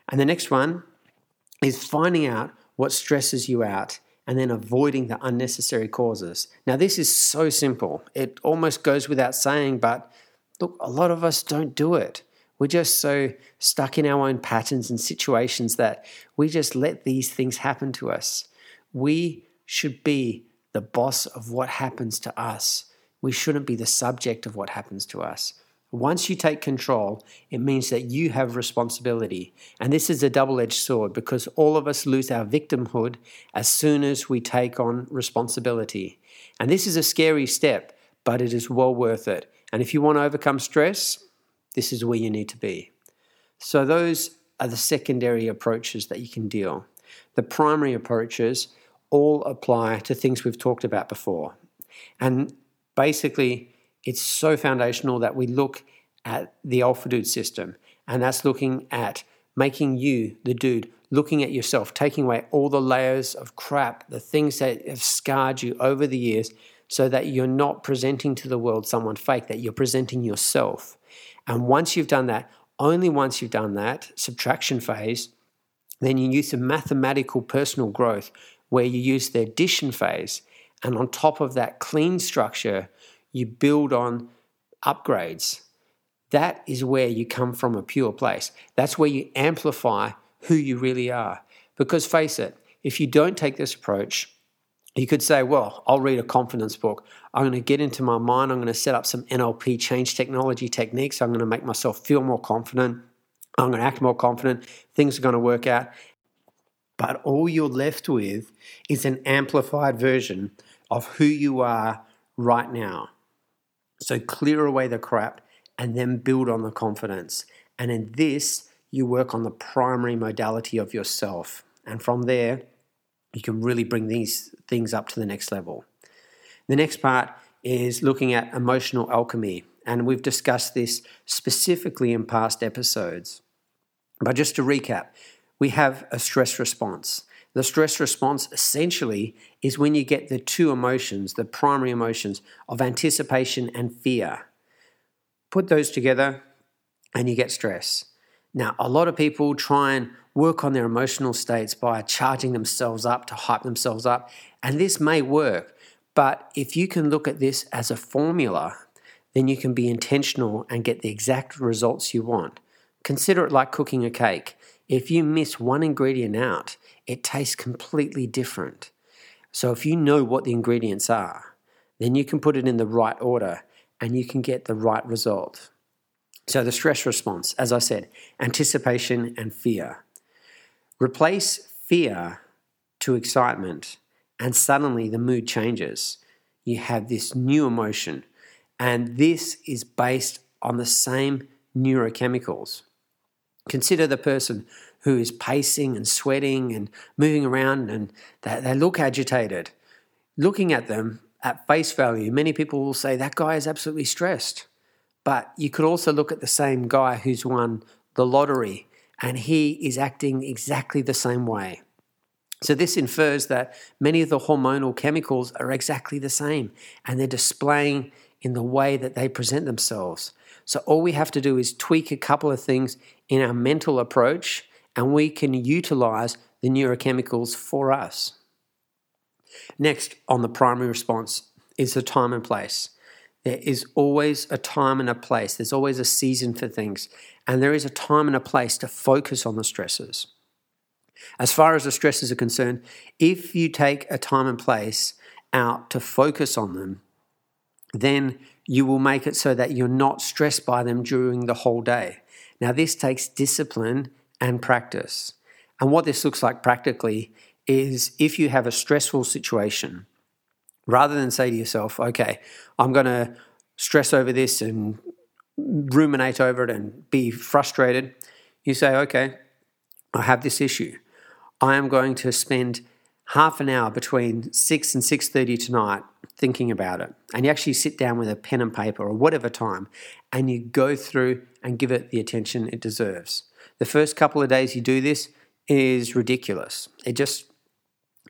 And 0.07 0.19
the 0.19 0.25
next 0.25 0.49
one 0.49 0.83
is 1.61 1.85
finding 1.85 2.25
out 2.25 2.51
what 2.77 2.91
stresses 2.91 3.49
you 3.49 3.63
out 3.63 3.99
and 4.25 4.39
then 4.39 4.51
avoiding 4.51 5.07
the 5.07 5.19
unnecessary 5.21 5.87
causes. 5.87 6.47
Now, 6.65 6.75
this 6.75 6.97
is 6.97 7.13
so 7.13 7.49
simple. 7.49 8.03
It 8.15 8.39
almost 8.43 8.83
goes 8.83 9.09
without 9.09 9.35
saying, 9.35 9.79
but 9.79 10.11
look, 10.59 10.77
a 10.79 10.89
lot 10.89 11.11
of 11.11 11.23
us 11.23 11.43
don't 11.43 11.75
do 11.75 11.95
it. 11.95 12.23
We're 12.59 12.67
just 12.67 13.01
so 13.01 13.33
stuck 13.59 13.97
in 13.97 14.05
our 14.05 14.27
own 14.27 14.37
patterns 14.37 14.89
and 14.89 14.99
situations 14.99 15.75
that 15.75 16.05
we 16.37 16.47
just 16.47 16.75
let 16.75 17.03
these 17.03 17.33
things 17.33 17.57
happen 17.57 17.91
to 17.93 18.11
us. 18.11 18.47
We 18.93 19.47
should 19.65 20.03
be 20.03 20.45
the 20.71 20.81
boss 20.81 21.25
of 21.25 21.51
what 21.51 21.69
happens 21.69 22.19
to 22.21 22.39
us. 22.39 22.85
We 23.21 23.31
shouldn't 23.31 23.65
be 23.65 23.75
the 23.75 23.85
subject 23.85 24.45
of 24.45 24.55
what 24.55 24.71
happens 24.71 25.05
to 25.07 25.21
us. 25.21 25.53
Once 25.93 26.27
you 26.27 26.35
take 26.35 26.59
control, 26.59 27.23
it 27.51 27.59
means 27.59 27.91
that 27.91 28.05
you 28.05 28.31
have 28.31 28.55
responsibility. 28.55 29.53
And 29.79 29.93
this 29.93 30.09
is 30.09 30.23
a 30.23 30.29
double 30.29 30.59
edged 30.59 30.79
sword 30.81 31.13
because 31.13 31.45
all 31.49 31.77
of 31.77 31.87
us 31.87 32.07
lose 32.07 32.31
our 32.31 32.43
victimhood 32.43 33.17
as 33.53 33.69
soon 33.69 34.03
as 34.03 34.27
we 34.27 34.41
take 34.41 34.79
on 34.79 35.05
responsibility. 35.11 36.19
And 36.59 36.67
this 36.67 36.87
is 36.87 36.97
a 36.97 37.03
scary 37.03 37.45
step, 37.45 37.95
but 38.23 38.41
it 38.41 38.53
is 38.53 38.71
well 38.71 38.95
worth 38.95 39.27
it. 39.27 39.53
And 39.71 39.83
if 39.83 39.93
you 39.93 40.01
want 40.01 40.17
to 40.17 40.23
overcome 40.23 40.57
stress, 40.57 41.23
this 41.75 41.93
is 41.93 42.03
where 42.03 42.17
you 42.17 42.31
need 42.31 42.49
to 42.49 42.57
be. 42.57 42.91
So, 43.59 43.85
those 43.85 44.31
are 44.59 44.67
the 44.67 44.77
secondary 44.77 45.47
approaches 45.47 46.07
that 46.07 46.21
you 46.21 46.27
can 46.27 46.47
deal. 46.47 46.87
The 47.35 47.43
primary 47.43 47.93
approaches 47.93 48.69
all 49.11 49.43
apply 49.43 49.99
to 49.99 50.15
things 50.15 50.43
we've 50.43 50.57
talked 50.57 50.83
about 50.83 51.07
before. 51.07 51.55
And 52.19 52.51
basically, 52.95 53.72
it's 54.03 54.21
so 54.21 54.57
foundational 54.57 55.19
that 55.19 55.35
we 55.35 55.47
look 55.47 55.83
at 56.25 56.53
the 56.63 56.81
Alpha 56.81 57.09
Dude 57.09 57.27
system, 57.27 57.75
and 58.07 58.21
that's 58.21 58.45
looking 58.45 58.87
at 58.91 59.23
making 59.55 59.97
you 59.97 60.37
the 60.43 60.53
dude, 60.53 60.91
looking 61.11 61.43
at 61.43 61.51
yourself, 61.51 61.93
taking 61.93 62.25
away 62.25 62.45
all 62.51 62.69
the 62.69 62.81
layers 62.81 63.35
of 63.35 63.55
crap, 63.55 64.07
the 64.09 64.19
things 64.19 64.59
that 64.59 64.87
have 64.87 65.03
scarred 65.03 65.61
you 65.61 65.75
over 65.79 66.07
the 66.07 66.17
years, 66.17 66.51
so 66.87 67.07
that 67.09 67.27
you're 67.27 67.47
not 67.47 67.83
presenting 67.83 68.35
to 68.35 68.47
the 68.47 68.57
world 68.57 68.87
someone 68.87 69.15
fake, 69.15 69.47
that 69.47 69.59
you're 69.59 69.73
presenting 69.73 70.23
yourself. 70.23 70.97
And 71.47 71.67
once 71.67 71.95
you've 71.95 72.07
done 72.07 72.27
that, 72.27 72.49
only 72.79 73.09
once 73.09 73.41
you've 73.41 73.51
done 73.51 73.75
that 73.75 74.11
subtraction 74.15 74.79
phase, 74.79 75.29
then 76.01 76.17
you 76.17 76.29
use 76.29 76.51
the 76.51 76.57
mathematical 76.57 77.41
personal 77.41 77.89
growth 77.89 78.31
where 78.69 78.83
you 78.83 78.99
use 78.99 79.29
the 79.29 79.39
addition 79.39 79.91
phase. 79.91 80.41
And 80.83 80.97
on 80.97 81.09
top 81.09 81.39
of 81.39 81.53
that 81.53 81.79
clean 81.79 82.19
structure, 82.19 82.89
you 83.33 83.45
build 83.45 83.91
on 83.91 84.29
upgrades. 84.85 85.61
That 86.29 86.63
is 86.65 86.83
where 86.83 87.07
you 87.07 87.25
come 87.25 87.53
from 87.53 87.75
a 87.75 87.83
pure 87.83 88.13
place. 88.13 88.51
That's 88.75 88.97
where 88.97 89.09
you 89.09 89.29
amplify 89.35 90.11
who 90.43 90.55
you 90.55 90.77
really 90.77 91.11
are. 91.11 91.43
Because 91.75 92.05
face 92.05 92.39
it, 92.39 92.57
if 92.83 92.99
you 92.99 93.07
don't 93.07 93.37
take 93.37 93.57
this 93.57 93.73
approach, 93.73 94.33
you 94.95 95.07
could 95.07 95.23
say, 95.23 95.41
well, 95.41 95.83
I'll 95.87 95.99
read 95.99 96.19
a 96.19 96.23
confidence 96.23 96.77
book. 96.77 97.05
I'm 97.33 97.43
going 97.43 97.53
to 97.53 97.61
get 97.61 97.81
into 97.81 98.03
my 98.03 98.19
mind. 98.19 98.51
I'm 98.51 98.59
going 98.59 98.67
to 98.67 98.73
set 98.73 98.93
up 98.93 99.05
some 99.05 99.23
NLP 99.23 99.79
change 99.79 100.15
technology 100.15 100.69
techniques. 100.69 101.21
I'm 101.21 101.29
going 101.29 101.39
to 101.39 101.45
make 101.45 101.63
myself 101.63 102.05
feel 102.05 102.21
more 102.21 102.39
confident. 102.39 103.01
I'm 103.57 103.69
going 103.69 103.81
to 103.81 103.85
act 103.85 104.01
more 104.01 104.15
confident. 104.15 104.65
Things 104.93 105.17
are 105.17 105.21
going 105.21 105.33
to 105.33 105.39
work 105.39 105.65
out. 105.65 105.89
But 106.97 107.21
all 107.23 107.49
you're 107.49 107.67
left 107.67 108.07
with 108.07 108.51
is 108.87 109.03
an 109.05 109.21
amplified 109.25 109.99
version 109.99 110.51
of 110.91 111.07
who 111.07 111.25
you 111.25 111.61
are 111.61 112.03
right 112.37 112.71
now. 112.71 113.09
So 114.03 114.19
clear 114.19 114.65
away 114.65 114.87
the 114.87 114.99
crap 114.99 115.41
and 115.77 115.97
then 115.97 116.17
build 116.17 116.49
on 116.49 116.61
the 116.61 116.71
confidence. 116.71 117.45
And 117.79 117.89
in 117.89 118.11
this, 118.15 118.69
you 118.91 119.05
work 119.05 119.33
on 119.33 119.43
the 119.43 119.51
primary 119.51 120.15
modality 120.15 120.77
of 120.77 120.93
yourself. 120.93 121.63
And 121.85 122.01
from 122.01 122.23
there, 122.23 122.63
you 123.33 123.41
can 123.41 123.61
really 123.61 123.83
bring 123.83 124.07
these 124.07 124.53
things 124.67 124.93
up 124.93 125.07
to 125.09 125.19
the 125.19 125.25
next 125.25 125.51
level. 125.51 125.85
The 126.67 126.75
next 126.75 126.97
part 126.97 127.31
is 127.63 128.03
looking 128.03 128.33
at 128.33 128.53
emotional 128.53 129.11
alchemy. 129.11 129.63
And 129.85 130.05
we've 130.05 130.21
discussed 130.21 130.75
this 130.75 131.01
specifically 131.25 132.13
in 132.13 132.25
past 132.25 132.61
episodes. 132.61 133.41
But 134.19 134.35
just 134.35 134.55
to 134.57 134.63
recap, 134.63 135.07
we 135.59 135.69
have 135.69 136.05
a 136.11 136.19
stress 136.19 136.59
response. 136.59 137.23
The 137.53 137.63
stress 137.63 137.99
response 137.99 138.49
essentially 138.51 139.35
is 139.61 139.77
when 139.77 139.93
you 139.95 140.03
get 140.03 140.27
the 140.27 140.39
two 140.39 140.71
emotions, 140.71 141.33
the 141.33 141.45
primary 141.45 141.91
emotions 141.91 142.41
of 142.67 142.81
anticipation 142.81 143.69
and 143.75 143.93
fear. 143.93 144.47
Put 145.51 145.67
those 145.67 145.91
together 145.91 146.43
and 147.13 147.29
you 147.29 147.35
get 147.35 147.51
stress. 147.51 148.05
Now, 148.53 148.75
a 148.79 148.89
lot 148.89 149.07
of 149.07 149.15
people 149.15 149.55
try 149.55 149.93
and 149.93 150.11
work 150.33 150.63
on 150.63 150.73
their 150.73 150.85
emotional 150.85 151.33
states 151.33 151.75
by 151.75 152.01
charging 152.01 152.53
themselves 152.53 153.05
up 153.05 153.25
to 153.27 153.35
hype 153.35 153.63
themselves 153.63 154.05
up, 154.05 154.29
and 154.61 154.79
this 154.79 154.99
may 154.99 155.21
work. 155.21 155.77
But 156.15 156.51
if 156.55 156.75
you 156.75 156.87
can 156.87 157.09
look 157.09 157.27
at 157.27 157.39
this 157.39 157.65
as 157.71 157.89
a 157.89 157.97
formula, 157.97 158.77
then 159.33 159.47
you 159.47 159.57
can 159.57 159.73
be 159.73 159.89
intentional 159.89 160.65
and 160.69 160.83
get 160.83 161.01
the 161.01 161.09
exact 161.09 161.59
results 161.59 162.13
you 162.13 162.23
want. 162.23 162.59
Consider 163.03 163.45
it 163.45 163.51
like 163.51 163.71
cooking 163.71 164.05
a 164.05 164.11
cake. 164.11 164.55
If 164.93 165.09
you 165.09 165.23
miss 165.23 165.59
one 165.59 165.81
ingredient 165.81 166.35
out, 166.35 166.77
it 167.07 167.23
tastes 167.23 167.55
completely 167.55 168.27
different. 168.27 168.91
So 169.51 169.71
if 169.71 169.87
you 169.87 169.95
know 169.95 170.23
what 170.23 170.43
the 170.43 170.51
ingredients 170.51 171.09
are, 171.09 171.55
then 171.99 172.13
you 172.13 172.23
can 172.23 172.39
put 172.39 172.55
it 172.55 172.67
in 172.67 172.77
the 172.77 172.85
right 172.85 173.19
order 173.19 173.63
and 173.99 174.15
you 174.15 174.23
can 174.23 174.43
get 174.43 174.65
the 174.65 174.75
right 174.75 175.03
result. 175.03 175.71
So 176.45 176.63
the 176.63 176.71
stress 176.71 177.07
response, 177.07 177.53
as 177.53 177.71
I 177.71 177.79
said, 177.79 178.07
anticipation 178.39 179.33
and 179.35 179.51
fear. 179.51 180.05
Replace 180.99 181.57
fear 181.87 182.41
to 182.99 183.15
excitement, 183.15 183.97
and 184.39 184.55
suddenly 184.55 185.09
the 185.09 185.17
mood 185.17 185.47
changes. 185.47 186.19
You 186.65 186.77
have 186.77 187.09
this 187.09 187.33
new 187.33 187.65
emotion, 187.65 188.25
and 188.79 189.17
this 189.17 189.57
is 189.65 189.83
based 189.83 190.41
on 190.61 190.77
the 190.77 190.85
same 190.85 191.47
neurochemicals. 191.75 192.83
Consider 193.69 194.07
the 194.07 194.17
person 194.17 194.65
who 195.01 195.17
is 195.17 195.31
pacing 195.31 195.95
and 195.95 196.07
sweating 196.07 196.73
and 196.73 196.89
moving 197.17 197.45
around 197.45 197.89
and 197.89 198.11
they, 198.41 198.59
they 198.59 198.73
look 198.73 198.99
agitated. 198.99 199.71
Looking 200.37 200.73
at 200.73 200.87
them 200.87 201.19
at 201.43 201.67
face 201.67 201.91
value, 201.91 202.31
many 202.31 202.53
people 202.53 202.83
will 202.83 202.93
say 202.93 203.15
that 203.15 203.35
guy 203.35 203.55
is 203.55 203.67
absolutely 203.67 204.05
stressed. 204.05 204.67
But 205.23 205.51
you 205.57 205.69
could 205.69 205.85
also 205.85 206.11
look 206.11 206.31
at 206.31 206.41
the 206.41 206.47
same 206.47 206.87
guy 206.87 207.15
who's 207.15 207.45
won 207.45 207.83
the 208.15 208.25
lottery 208.25 208.87
and 209.21 209.37
he 209.37 209.71
is 209.85 209.97
acting 209.97 210.43
exactly 210.43 211.01
the 211.01 211.13
same 211.13 211.45
way. 211.45 211.81
So, 212.61 212.73
this 212.73 212.95
infers 212.95 213.47
that 213.47 213.73
many 213.99 214.21
of 214.21 214.29
the 214.29 214.39
hormonal 214.39 214.95
chemicals 214.95 215.51
are 215.53 215.71
exactly 215.71 216.17
the 216.17 216.29
same 216.29 216.71
and 217.05 217.19
they're 217.19 217.27
displaying 217.27 218.11
in 218.41 218.53
the 218.53 218.63
way 218.63 218.95
that 218.97 219.15
they 219.15 219.27
present 219.27 219.65
themselves. 219.65 220.33
So, 220.65 220.81
all 220.85 221.01
we 221.01 221.11
have 221.13 221.31
to 221.31 221.41
do 221.41 221.57
is 221.57 221.73
tweak 221.73 222.11
a 222.11 222.17
couple 222.17 222.51
of 222.51 222.61
things 222.61 222.97
in 223.29 223.41
our 223.41 223.53
mental 223.53 223.99
approach 223.99 224.65
and 224.95 225.13
we 225.13 225.29
can 225.29 225.53
utilize 225.53 226.37
the 226.61 226.69
neurochemicals 226.69 227.55
for 227.55 227.91
us. 227.91 228.33
Next, 229.77 230.15
on 230.27 230.41
the 230.41 230.49
primary 230.49 230.87
response, 230.87 231.49
is 231.77 231.93
the 231.93 232.01
time 232.01 232.33
and 232.33 232.43
place. 232.43 232.89
There 233.43 233.59
is 233.61 233.85
always 233.95 234.49
a 234.49 234.57
time 234.57 234.99
and 234.99 235.09
a 235.09 235.15
place. 235.15 235.55
There's 235.55 235.73
always 235.73 235.99
a 235.99 236.05
season 236.05 236.53
for 236.53 236.67
things. 236.67 237.09
And 237.45 237.61
there 237.61 237.73
is 237.73 237.83
a 237.83 237.89
time 237.89 238.27
and 238.27 238.35
a 238.35 238.39
place 238.39 238.77
to 238.79 238.87
focus 238.87 239.45
on 239.45 239.55
the 239.55 239.63
stresses. 239.63 240.27
As 241.39 241.51
far 241.51 241.75
as 241.75 241.83
the 241.83 241.91
stresses 241.91 242.31
are 242.31 242.35
concerned, 242.35 242.83
if 243.19 243.55
you 243.55 243.69
take 243.69 244.05
a 244.09 244.17
time 244.17 244.47
and 244.47 244.57
place 244.57 245.15
out 245.51 245.89
to 245.89 245.99
focus 245.99 246.57
on 246.57 246.73
them, 246.73 247.01
then 247.93 248.39
you 248.65 248.85
will 248.85 248.99
make 248.99 249.27
it 249.27 249.35
so 249.35 249.53
that 249.53 249.71
you're 249.71 249.87
not 249.87 250.21
stressed 250.21 250.65
by 250.65 250.83
them 250.83 251.03
during 251.03 251.45
the 251.45 251.53
whole 251.53 251.81
day. 251.81 252.19
Now, 252.61 252.71
this 252.71 252.95
takes 252.95 253.27
discipline 253.27 254.11
and 254.39 254.61
practice. 254.61 255.33
And 255.81 255.91
what 255.91 256.05
this 256.05 256.23
looks 256.23 256.41
like 256.41 256.63
practically 256.63 257.33
is 257.67 258.15
if 258.19 258.39
you 258.39 258.49
have 258.49 258.67
a 258.67 258.71
stressful 258.71 259.23
situation, 259.25 260.05
rather 260.85 261.15
than 261.15 261.31
say 261.31 261.49
to 261.49 261.55
yourself, 261.55 261.99
okay, 261.99 262.39
I'm 262.77 262.93
going 262.93 263.05
to 263.05 263.35
stress 263.75 264.13
over 264.13 264.31
this 264.31 264.61
and 264.61 264.99
ruminate 265.57 266.39
over 266.39 266.63
it 266.63 266.69
and 266.69 267.09
be 267.09 267.31
frustrated, 267.31 268.15
you 268.63 268.73
say, 268.73 268.95
okay, 268.95 269.35
I 270.13 270.23
have 270.23 270.41
this 270.41 270.61
issue. 270.61 270.97
I 271.59 271.75
am 271.75 271.87
going 271.87 272.15
to 272.15 272.31
spend 272.31 272.81
half 273.27 273.59
an 273.59 273.69
hour 273.69 273.89
between 273.89 274.51
6 274.51 274.95
and 274.95 275.03
6.30 275.03 275.65
tonight 275.65 276.03
thinking 276.37 276.71
about 276.71 277.01
it. 277.01 277.13
And 277.33 277.45
you 277.45 277.51
actually 277.51 277.73
sit 277.73 277.97
down 277.97 278.17
with 278.17 278.29
a 278.29 278.35
pen 278.35 278.61
and 278.61 278.73
paper 278.73 279.03
or 279.03 279.13
whatever 279.13 279.49
time 279.49 279.87
and 280.31 280.49
you 280.49 280.59
go 280.59 280.95
through 280.95 281.43
and 281.63 281.79
give 281.79 281.91
it 281.91 282.09
the 282.09 282.19
attention 282.19 282.69
it 282.71 282.81
deserves. 282.81 283.43
The 283.79 283.85
first 283.85 284.15
couple 284.15 284.41
of 284.41 284.49
days 284.49 284.75
you 284.75 284.81
do 284.81 285.01
this 285.01 285.29
is 285.67 286.15
ridiculous. 286.15 286.89
It 287.05 287.13
just 287.13 287.45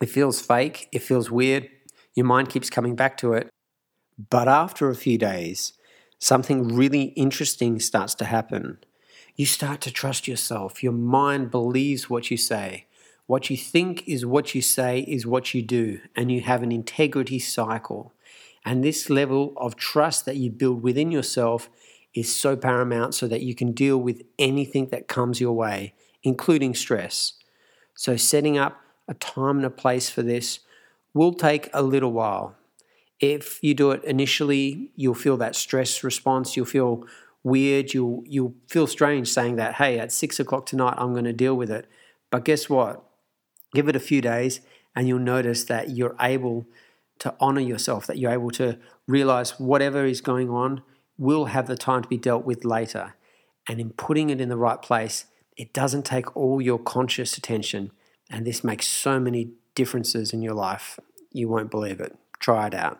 it 0.01 0.09
feels 0.09 0.41
fake. 0.41 0.89
It 0.91 1.01
feels 1.01 1.31
weird. 1.31 1.69
Your 2.15 2.25
mind 2.25 2.49
keeps 2.49 2.69
coming 2.69 2.95
back 2.95 3.17
to 3.17 3.33
it. 3.33 3.49
But 4.29 4.47
after 4.47 4.89
a 4.89 4.95
few 4.95 5.17
days 5.17 5.73
something 6.19 6.69
really 6.69 7.05
interesting 7.15 7.79
starts 7.79 8.15
to 8.15 8.25
happen. 8.25 8.77
You 9.35 9.45
start 9.45 9.81
to 9.81 9.91
trust 9.91 10.27
yourself. 10.27 10.81
Your 10.81 10.93
mind 10.93 11.51
believes 11.51 12.09
what 12.09 12.31
you 12.31 12.37
say. 12.37 12.85
What 13.25 13.49
you 13.49 13.55
think 13.55 14.07
is 14.07 14.25
what 14.25 14.53
you 14.53 14.61
say 14.61 14.99
is 14.99 15.25
what 15.25 15.53
you 15.53 15.61
do, 15.61 16.01
and 16.15 16.31
you 16.31 16.41
have 16.41 16.61
an 16.61 16.71
integrity 16.71 17.39
cycle. 17.39 18.13
And 18.65 18.83
this 18.83 19.09
level 19.09 19.53
of 19.57 19.75
trust 19.75 20.25
that 20.25 20.37
you 20.37 20.49
build 20.49 20.83
within 20.83 21.11
yourself 21.11 21.69
is 22.13 22.33
so 22.33 22.55
paramount 22.55 23.15
so 23.15 23.27
that 23.27 23.41
you 23.41 23.55
can 23.55 23.71
deal 23.71 23.97
with 23.97 24.23
anything 24.37 24.87
that 24.87 25.07
comes 25.07 25.39
your 25.39 25.53
way, 25.53 25.93
including 26.21 26.75
stress. 26.75 27.33
So, 27.95 28.17
setting 28.17 28.57
up 28.57 28.81
a 29.07 29.13
time 29.13 29.57
and 29.57 29.65
a 29.65 29.69
place 29.69 30.09
for 30.09 30.21
this 30.21 30.59
will 31.13 31.33
take 31.33 31.69
a 31.73 31.81
little 31.81 32.11
while. 32.11 32.55
If 33.19 33.63
you 33.63 33.73
do 33.73 33.91
it 33.91 34.03
initially, 34.03 34.91
you'll 34.95 35.13
feel 35.13 35.37
that 35.37 35.55
stress 35.55 36.03
response, 36.03 36.57
you'll 36.57 36.65
feel 36.65 37.05
weird, 37.43 37.93
you'll, 37.93 38.23
you'll 38.25 38.55
feel 38.67 38.87
strange 38.87 39.29
saying 39.29 39.57
that, 39.57 39.75
hey, 39.75 39.99
at 39.99 40.11
six 40.11 40.39
o'clock 40.39 40.65
tonight, 40.65 40.95
I'm 40.97 41.13
going 41.13 41.25
to 41.25 41.33
deal 41.33 41.55
with 41.55 41.71
it. 41.71 41.87
But 42.31 42.45
guess 42.45 42.69
what? 42.69 43.03
Give 43.73 43.87
it 43.87 43.95
a 43.95 43.99
few 43.99 44.21
days, 44.21 44.61
and 44.95 45.07
you'll 45.07 45.19
notice 45.19 45.63
that 45.65 45.89
you're 45.89 46.15
able 46.19 46.65
to 47.19 47.35
honor 47.39 47.61
yourself, 47.61 48.05
that 48.07 48.17
you're 48.17 48.31
able 48.31 48.51
to 48.51 48.77
realize 49.07 49.59
whatever 49.59 50.05
is 50.05 50.21
going 50.21 50.49
on 50.49 50.81
will 51.17 51.45
have 51.45 51.67
the 51.67 51.77
time 51.77 52.01
to 52.01 52.09
be 52.09 52.17
dealt 52.17 52.45
with 52.45 52.65
later. 52.65 53.15
And 53.67 53.79
in 53.79 53.91
putting 53.91 54.29
it 54.29 54.41
in 54.41 54.49
the 54.49 54.57
right 54.57 54.81
place, 54.81 55.25
it 55.55 55.73
doesn't 55.73 56.05
take 56.05 56.35
all 56.35 56.61
your 56.61 56.79
conscious 56.79 57.37
attention. 57.37 57.91
And 58.29 58.45
this 58.45 58.63
makes 58.63 58.87
so 58.87 59.19
many 59.19 59.51
differences 59.75 60.33
in 60.33 60.41
your 60.41 60.53
life. 60.53 60.99
You 61.31 61.47
won't 61.47 61.71
believe 61.71 61.99
it. 61.99 62.17
Try 62.39 62.67
it 62.67 62.73
out. 62.73 62.99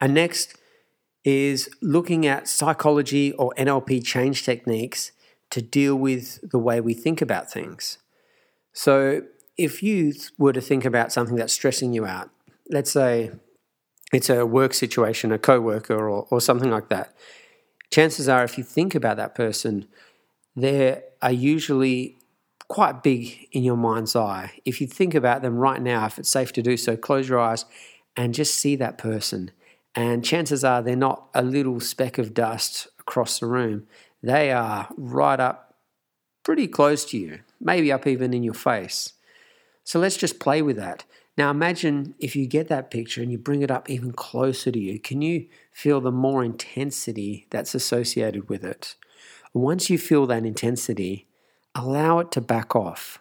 And 0.00 0.14
next 0.14 0.56
is 1.24 1.68
looking 1.80 2.26
at 2.26 2.48
psychology 2.48 3.32
or 3.32 3.52
NLP 3.56 4.04
change 4.04 4.44
techniques 4.44 5.12
to 5.50 5.62
deal 5.62 5.96
with 5.96 6.50
the 6.50 6.58
way 6.58 6.80
we 6.80 6.94
think 6.94 7.20
about 7.22 7.50
things. 7.50 7.98
So, 8.74 9.22
if 9.56 9.82
you 9.82 10.12
were 10.36 10.52
to 10.52 10.60
think 10.60 10.84
about 10.84 11.12
something 11.12 11.36
that's 11.36 11.52
stressing 11.52 11.94
you 11.94 12.04
out, 12.04 12.30
let's 12.70 12.90
say 12.90 13.30
it's 14.12 14.28
a 14.28 14.44
work 14.44 14.74
situation, 14.74 15.32
a 15.32 15.38
coworker, 15.38 16.08
or, 16.08 16.26
or 16.30 16.40
something 16.40 16.70
like 16.70 16.88
that. 16.88 17.14
Chances 17.92 18.28
are, 18.28 18.44
if 18.44 18.58
you 18.58 18.64
think 18.64 18.94
about 18.94 19.16
that 19.16 19.34
person, 19.34 19.86
they 20.56 21.02
are 21.22 21.32
usually 21.32 22.16
quite 22.68 23.02
big 23.02 23.48
in 23.52 23.62
your 23.62 23.76
mind's 23.76 24.16
eye. 24.16 24.52
If 24.64 24.80
you 24.80 24.86
think 24.86 25.14
about 25.14 25.42
them 25.42 25.56
right 25.56 25.80
now, 25.80 26.06
if 26.06 26.18
it's 26.18 26.30
safe 26.30 26.52
to 26.54 26.62
do 26.62 26.76
so, 26.76 26.96
close 26.96 27.28
your 27.28 27.38
eyes 27.38 27.64
and 28.16 28.34
just 28.34 28.54
see 28.54 28.76
that 28.76 28.98
person. 28.98 29.50
And 29.94 30.24
chances 30.24 30.64
are 30.64 30.82
they're 30.82 30.96
not 30.96 31.28
a 31.34 31.42
little 31.42 31.78
speck 31.80 32.18
of 32.18 32.34
dust 32.34 32.88
across 32.98 33.38
the 33.38 33.46
room. 33.46 33.86
They 34.22 34.50
are 34.50 34.88
right 34.96 35.38
up 35.38 35.76
pretty 36.42 36.66
close 36.66 37.04
to 37.06 37.18
you, 37.18 37.40
maybe 37.64 37.90
up 37.90 38.06
even 38.06 38.32
in 38.32 38.44
your 38.44 38.54
face. 38.54 39.14
So 39.82 39.98
let's 39.98 40.16
just 40.16 40.38
play 40.38 40.62
with 40.62 40.76
that. 40.76 41.04
Now 41.36 41.50
imagine 41.50 42.14
if 42.20 42.36
you 42.36 42.46
get 42.46 42.68
that 42.68 42.90
picture 42.90 43.20
and 43.20 43.32
you 43.32 43.38
bring 43.38 43.62
it 43.62 43.70
up 43.70 43.90
even 43.90 44.12
closer 44.12 44.70
to 44.70 44.78
you, 44.78 45.00
can 45.00 45.20
you 45.20 45.46
feel 45.72 46.00
the 46.00 46.12
more 46.12 46.44
intensity 46.44 47.46
that's 47.50 47.74
associated 47.74 48.48
with 48.48 48.62
it? 48.62 48.94
Once 49.52 49.90
you 49.90 49.98
feel 49.98 50.26
that 50.26 50.44
intensity, 50.44 51.26
allow 51.74 52.20
it 52.20 52.30
to 52.32 52.40
back 52.40 52.76
off. 52.76 53.18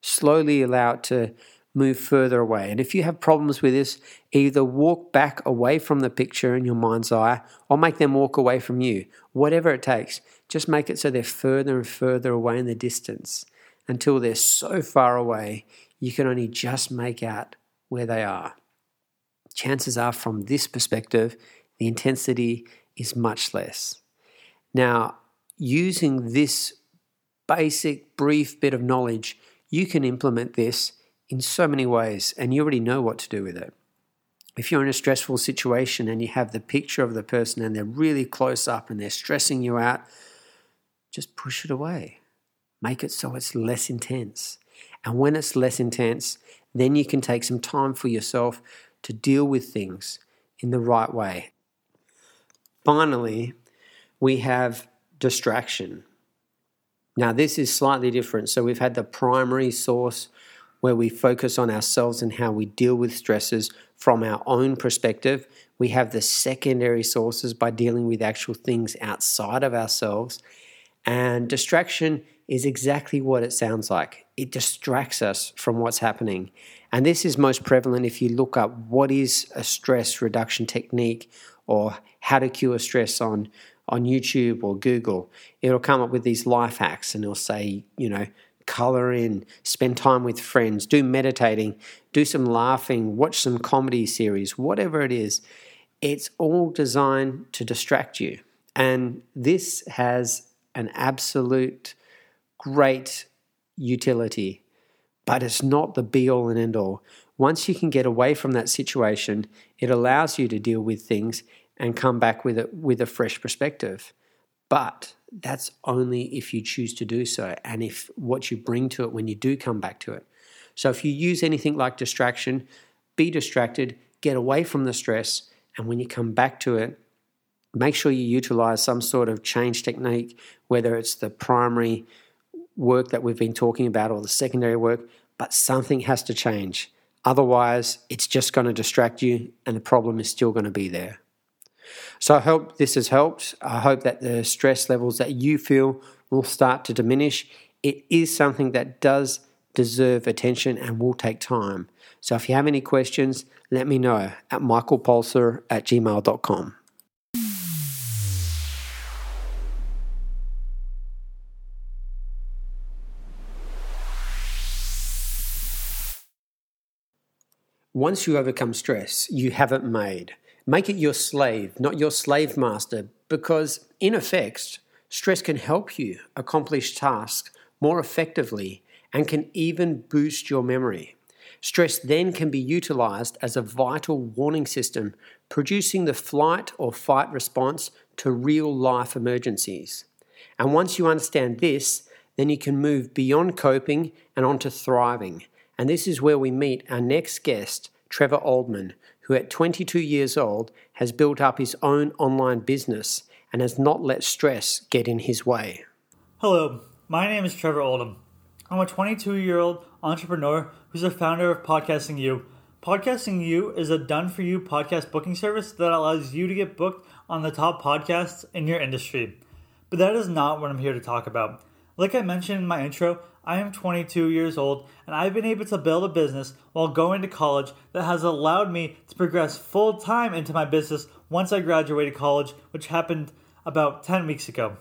Slowly 0.00 0.62
allow 0.62 0.92
it 0.92 1.04
to 1.04 1.34
move 1.74 1.98
further 1.98 2.40
away. 2.40 2.70
And 2.70 2.80
if 2.80 2.94
you 2.94 3.04
have 3.04 3.20
problems 3.20 3.62
with 3.62 3.72
this, 3.72 3.98
either 4.32 4.64
walk 4.64 5.12
back 5.12 5.44
away 5.46 5.78
from 5.78 6.00
the 6.00 6.10
picture 6.10 6.54
in 6.56 6.64
your 6.64 6.74
mind's 6.74 7.12
eye 7.12 7.40
or 7.68 7.78
make 7.78 7.98
them 7.98 8.14
walk 8.14 8.36
away 8.36 8.58
from 8.58 8.80
you. 8.80 9.06
Whatever 9.32 9.70
it 9.70 9.82
takes, 9.82 10.20
just 10.48 10.68
make 10.68 10.90
it 10.90 10.98
so 10.98 11.10
they're 11.10 11.22
further 11.22 11.76
and 11.76 11.86
further 11.86 12.32
away 12.32 12.58
in 12.58 12.66
the 12.66 12.74
distance 12.74 13.46
until 13.88 14.20
they're 14.20 14.34
so 14.34 14.82
far 14.82 15.16
away 15.16 15.64
you 16.02 16.10
can 16.10 16.26
only 16.26 16.48
just 16.48 16.90
make 16.90 17.22
out 17.22 17.54
where 17.88 18.06
they 18.06 18.24
are. 18.24 18.54
Chances 19.54 19.96
are, 19.96 20.12
from 20.12 20.42
this 20.42 20.66
perspective, 20.66 21.36
the 21.78 21.86
intensity 21.86 22.66
is 22.96 23.14
much 23.14 23.54
less. 23.54 24.00
Now, 24.74 25.18
using 25.56 26.32
this 26.32 26.74
basic, 27.46 28.16
brief 28.16 28.60
bit 28.60 28.74
of 28.74 28.82
knowledge, 28.82 29.38
you 29.68 29.86
can 29.86 30.04
implement 30.04 30.54
this 30.54 30.92
in 31.28 31.40
so 31.40 31.68
many 31.68 31.86
ways, 31.86 32.34
and 32.36 32.52
you 32.52 32.62
already 32.62 32.80
know 32.80 33.00
what 33.00 33.18
to 33.18 33.28
do 33.28 33.42
with 33.42 33.56
it. 33.56 33.72
If 34.56 34.72
you're 34.72 34.82
in 34.82 34.88
a 34.88 34.92
stressful 34.92 35.38
situation 35.38 36.08
and 36.08 36.20
you 36.20 36.28
have 36.28 36.52
the 36.52 36.60
picture 36.60 37.02
of 37.02 37.14
the 37.14 37.22
person 37.22 37.62
and 37.62 37.76
they're 37.76 37.84
really 37.84 38.24
close 38.24 38.66
up 38.66 38.90
and 38.90 39.00
they're 39.00 39.08
stressing 39.08 39.62
you 39.62 39.78
out, 39.78 40.02
just 41.10 41.36
push 41.36 41.64
it 41.64 41.70
away. 41.70 42.18
Make 42.82 43.04
it 43.04 43.12
so 43.12 43.34
it's 43.36 43.54
less 43.54 43.88
intense. 43.88 44.58
And 45.04 45.18
when 45.18 45.36
it's 45.36 45.56
less 45.56 45.80
intense, 45.80 46.38
then 46.74 46.96
you 46.96 47.04
can 47.04 47.20
take 47.20 47.44
some 47.44 47.60
time 47.60 47.94
for 47.94 48.08
yourself 48.08 48.60
to 49.02 49.12
deal 49.12 49.44
with 49.44 49.66
things 49.66 50.18
in 50.58 50.70
the 50.70 50.80
right 50.80 51.12
way. 51.12 51.52
Finally, 52.84 53.54
we 54.20 54.38
have 54.38 54.88
distraction. 55.18 56.04
Now, 57.16 57.32
this 57.32 57.58
is 57.58 57.74
slightly 57.74 58.10
different. 58.10 58.48
So, 58.48 58.64
we've 58.64 58.78
had 58.78 58.94
the 58.94 59.04
primary 59.04 59.70
source 59.70 60.28
where 60.80 60.96
we 60.96 61.08
focus 61.08 61.58
on 61.58 61.70
ourselves 61.70 62.22
and 62.22 62.34
how 62.34 62.50
we 62.50 62.66
deal 62.66 62.96
with 62.96 63.16
stresses 63.16 63.70
from 63.96 64.24
our 64.24 64.42
own 64.46 64.74
perspective. 64.74 65.46
We 65.78 65.88
have 65.88 66.10
the 66.10 66.20
secondary 66.20 67.04
sources 67.04 67.54
by 67.54 67.70
dealing 67.70 68.08
with 68.08 68.20
actual 68.20 68.54
things 68.54 68.96
outside 69.00 69.62
of 69.62 69.74
ourselves. 69.74 70.42
And 71.04 71.48
distraction 71.48 72.22
is 72.48 72.64
exactly 72.64 73.20
what 73.20 73.42
it 73.42 73.52
sounds 73.52 73.90
like. 73.90 74.26
It 74.36 74.50
distracts 74.50 75.22
us 75.22 75.52
from 75.56 75.78
what's 75.78 75.98
happening. 75.98 76.50
And 76.92 77.06
this 77.06 77.24
is 77.24 77.38
most 77.38 77.64
prevalent 77.64 78.06
if 78.06 78.20
you 78.20 78.28
look 78.28 78.56
up 78.56 78.76
what 78.88 79.10
is 79.10 79.50
a 79.54 79.64
stress 79.64 80.20
reduction 80.20 80.66
technique 80.66 81.30
or 81.66 81.96
how 82.20 82.38
to 82.38 82.48
cure 82.48 82.78
stress 82.78 83.20
on, 83.20 83.48
on 83.88 84.04
YouTube 84.04 84.62
or 84.62 84.76
Google. 84.76 85.30
It'll 85.60 85.80
come 85.80 86.00
up 86.00 86.10
with 86.10 86.22
these 86.22 86.46
life 86.46 86.76
hacks 86.76 87.14
and 87.14 87.24
it'll 87.24 87.34
say, 87.34 87.84
you 87.96 88.08
know, 88.08 88.26
color 88.66 89.12
in, 89.12 89.44
spend 89.62 89.96
time 89.96 90.24
with 90.24 90.38
friends, 90.40 90.86
do 90.86 91.02
meditating, 91.02 91.76
do 92.12 92.24
some 92.24 92.44
laughing, 92.44 93.16
watch 93.16 93.40
some 93.40 93.58
comedy 93.58 94.06
series, 94.06 94.56
whatever 94.56 95.00
it 95.02 95.12
is. 95.12 95.40
It's 96.00 96.30
all 96.38 96.70
designed 96.70 97.52
to 97.52 97.64
distract 97.64 98.20
you. 98.20 98.40
And 98.74 99.22
this 99.34 99.86
has 99.88 100.51
an 100.74 100.90
absolute 100.94 101.94
great 102.58 103.26
utility, 103.76 104.62
but 105.26 105.42
it's 105.42 105.62
not 105.62 105.94
the 105.94 106.02
be 106.02 106.30
all 106.30 106.48
and 106.48 106.58
end 106.58 106.76
all. 106.76 107.02
Once 107.38 107.68
you 107.68 107.74
can 107.74 107.90
get 107.90 108.06
away 108.06 108.34
from 108.34 108.52
that 108.52 108.68
situation, 108.68 109.46
it 109.78 109.90
allows 109.90 110.38
you 110.38 110.46
to 110.48 110.58
deal 110.58 110.80
with 110.80 111.02
things 111.02 111.42
and 111.76 111.96
come 111.96 112.18
back 112.18 112.44
with 112.44 112.58
it 112.58 112.72
with 112.72 113.00
a 113.00 113.06
fresh 113.06 113.40
perspective. 113.40 114.12
But 114.68 115.14
that's 115.32 115.72
only 115.84 116.36
if 116.36 116.54
you 116.54 116.62
choose 116.62 116.94
to 116.94 117.04
do 117.04 117.24
so 117.24 117.56
and 117.64 117.82
if 117.82 118.10
what 118.16 118.50
you 118.50 118.56
bring 118.56 118.88
to 118.90 119.02
it 119.02 119.12
when 119.12 119.28
you 119.28 119.34
do 119.34 119.56
come 119.56 119.80
back 119.80 119.98
to 120.00 120.12
it. 120.12 120.26
So 120.74 120.90
if 120.90 121.04
you 121.04 121.12
use 121.12 121.42
anything 121.42 121.76
like 121.76 121.96
distraction, 121.96 122.66
be 123.16 123.30
distracted, 123.30 123.98
get 124.20 124.36
away 124.36 124.64
from 124.64 124.84
the 124.84 124.92
stress, 124.92 125.50
and 125.76 125.86
when 125.86 125.98
you 125.98 126.06
come 126.06 126.32
back 126.32 126.60
to 126.60 126.76
it, 126.76 126.98
make 127.74 127.94
sure 127.94 128.12
you 128.12 128.24
utilize 128.24 128.82
some 128.82 129.00
sort 129.00 129.28
of 129.28 129.42
change 129.42 129.82
technique, 129.82 130.38
whether 130.68 130.96
it's 130.96 131.14
the 131.14 131.30
primary 131.30 132.04
work 132.76 133.08
that 133.08 133.22
we've 133.22 133.38
been 133.38 133.52
talking 133.52 133.86
about 133.86 134.10
or 134.10 134.20
the 134.20 134.28
secondary 134.28 134.76
work, 134.76 135.08
but 135.38 135.52
something 135.52 136.00
has 136.00 136.22
to 136.24 136.34
change. 136.34 136.92
Otherwise, 137.24 137.98
it's 138.08 138.26
just 138.26 138.52
going 138.52 138.66
to 138.66 138.72
distract 138.72 139.22
you 139.22 139.52
and 139.64 139.76
the 139.76 139.80
problem 139.80 140.18
is 140.20 140.28
still 140.28 140.52
going 140.52 140.64
to 140.64 140.70
be 140.70 140.88
there. 140.88 141.20
So 142.18 142.36
I 142.36 142.40
hope 142.40 142.78
this 142.78 142.94
has 142.94 143.08
helped. 143.08 143.54
I 143.60 143.80
hope 143.80 144.02
that 144.02 144.20
the 144.20 144.44
stress 144.44 144.88
levels 144.88 145.18
that 145.18 145.32
you 145.32 145.58
feel 145.58 146.00
will 146.30 146.42
start 146.42 146.84
to 146.86 146.94
diminish. 146.94 147.46
It 147.82 148.04
is 148.08 148.34
something 148.34 148.72
that 148.72 149.00
does 149.00 149.40
deserve 149.74 150.26
attention 150.26 150.78
and 150.78 150.98
will 150.98 151.14
take 151.14 151.40
time. 151.40 151.88
So 152.20 152.36
if 152.36 152.48
you 152.48 152.54
have 152.54 152.66
any 152.66 152.80
questions, 152.80 153.44
let 153.70 153.86
me 153.86 153.98
know 153.98 154.32
at 154.50 154.60
michaelpulser 154.60 155.62
at 155.70 155.84
gmail.com. 155.84 156.76
Once 167.94 168.26
you 168.26 168.38
overcome 168.38 168.72
stress, 168.72 169.30
you 169.30 169.50
have 169.50 169.70
it 169.70 169.84
made. 169.84 170.34
Make 170.66 170.88
it 170.88 170.96
your 170.96 171.12
slave, 171.12 171.78
not 171.78 171.98
your 171.98 172.10
slave 172.10 172.56
master, 172.56 173.08
because 173.28 173.84
in 174.00 174.14
effect, 174.14 174.78
stress 175.10 175.42
can 175.42 175.56
help 175.56 175.98
you 175.98 176.18
accomplish 176.34 176.94
tasks 176.94 177.50
more 177.82 178.00
effectively 178.00 178.82
and 179.12 179.28
can 179.28 179.50
even 179.52 180.04
boost 180.08 180.48
your 180.48 180.62
memory. 180.62 181.16
Stress 181.60 181.98
then 181.98 182.32
can 182.32 182.48
be 182.48 182.58
utilized 182.58 183.36
as 183.42 183.58
a 183.58 183.62
vital 183.62 184.18
warning 184.18 184.66
system, 184.66 185.14
producing 185.50 186.06
the 186.06 186.14
flight 186.14 186.72
or 186.78 186.94
fight 186.94 187.30
response 187.30 187.90
to 188.16 188.30
real 188.30 188.74
life 188.74 189.14
emergencies. 189.14 190.06
And 190.58 190.72
once 190.72 190.98
you 190.98 191.08
understand 191.08 191.60
this, 191.60 192.08
then 192.36 192.48
you 192.48 192.56
can 192.56 192.78
move 192.78 193.12
beyond 193.12 193.58
coping 193.58 194.12
and 194.34 194.46
onto 194.46 194.70
thriving. 194.70 195.44
And 195.82 195.90
this 195.90 196.06
is 196.06 196.22
where 196.22 196.38
we 196.38 196.52
meet 196.52 196.84
our 196.88 197.00
next 197.00 197.40
guest, 197.42 197.90
Trevor 198.08 198.38
Oldham, 198.40 198.92
who 199.22 199.34
at 199.34 199.50
22 199.50 199.98
years 199.98 200.36
old 200.36 200.70
has 200.92 201.10
built 201.10 201.40
up 201.40 201.58
his 201.58 201.74
own 201.82 202.12
online 202.20 202.60
business 202.60 203.24
and 203.52 203.60
has 203.60 203.80
not 203.80 204.00
let 204.00 204.22
stress 204.22 204.78
get 204.90 205.08
in 205.08 205.18
his 205.18 205.44
way. 205.44 205.84
Hello, 206.38 206.82
my 207.08 207.26
name 207.26 207.44
is 207.44 207.56
Trevor 207.56 207.80
Oldham. 207.80 208.14
I'm 208.70 208.78
a 208.78 208.86
22 208.86 209.34
year 209.34 209.58
old 209.58 209.84
entrepreneur 210.04 210.70
who's 210.90 211.00
the 211.00 211.10
founder 211.10 211.50
of 211.50 211.66
Podcasting 211.66 212.16
You. 212.16 212.46
Podcasting 212.80 213.44
You 213.44 213.70
is 213.70 213.90
a 213.90 213.98
done 213.98 214.28
for 214.28 214.42
you 214.42 214.60
podcast 214.60 215.10
booking 215.10 215.34
service 215.34 215.72
that 215.72 215.90
allows 215.90 216.32
you 216.32 216.46
to 216.46 216.54
get 216.54 216.76
booked 216.76 217.08
on 217.28 217.42
the 217.42 217.50
top 217.50 217.82
podcasts 217.82 218.44
in 218.54 218.68
your 218.68 218.78
industry. 218.78 219.36
But 219.90 219.98
that 219.98 220.14
is 220.14 220.28
not 220.28 220.60
what 220.60 220.70
I'm 220.70 220.78
here 220.78 220.92
to 220.92 221.00
talk 221.00 221.26
about. 221.26 221.60
Like 221.96 222.14
I 222.14 222.22
mentioned 222.22 222.60
in 222.60 222.66
my 222.66 222.84
intro, 222.84 223.20
I 223.44 223.58
am 223.58 223.72
22 223.72 224.30
years 224.30 224.56
old 224.56 224.88
and 225.06 225.14
I've 225.14 225.34
been 225.34 225.44
able 225.44 225.64
to 225.66 225.78
build 225.78 226.04
a 226.04 226.08
business 226.08 226.54
while 226.72 226.88
going 226.88 227.22
to 227.22 227.28
college 227.28 227.72
that 227.92 228.04
has 228.04 228.22
allowed 228.22 228.70
me 228.70 228.96
to 229.08 229.14
progress 229.14 229.58
full 229.58 229.98
time 229.98 230.32
into 230.32 230.52
my 230.52 230.64
business 230.64 231.06
once 231.28 231.52
I 231.52 231.60
graduated 231.60 232.14
college, 232.14 232.54
which 232.70 232.86
happened 232.86 233.32
about 233.66 234.04
10 234.04 234.26
weeks 234.26 234.48
ago. 234.48 234.76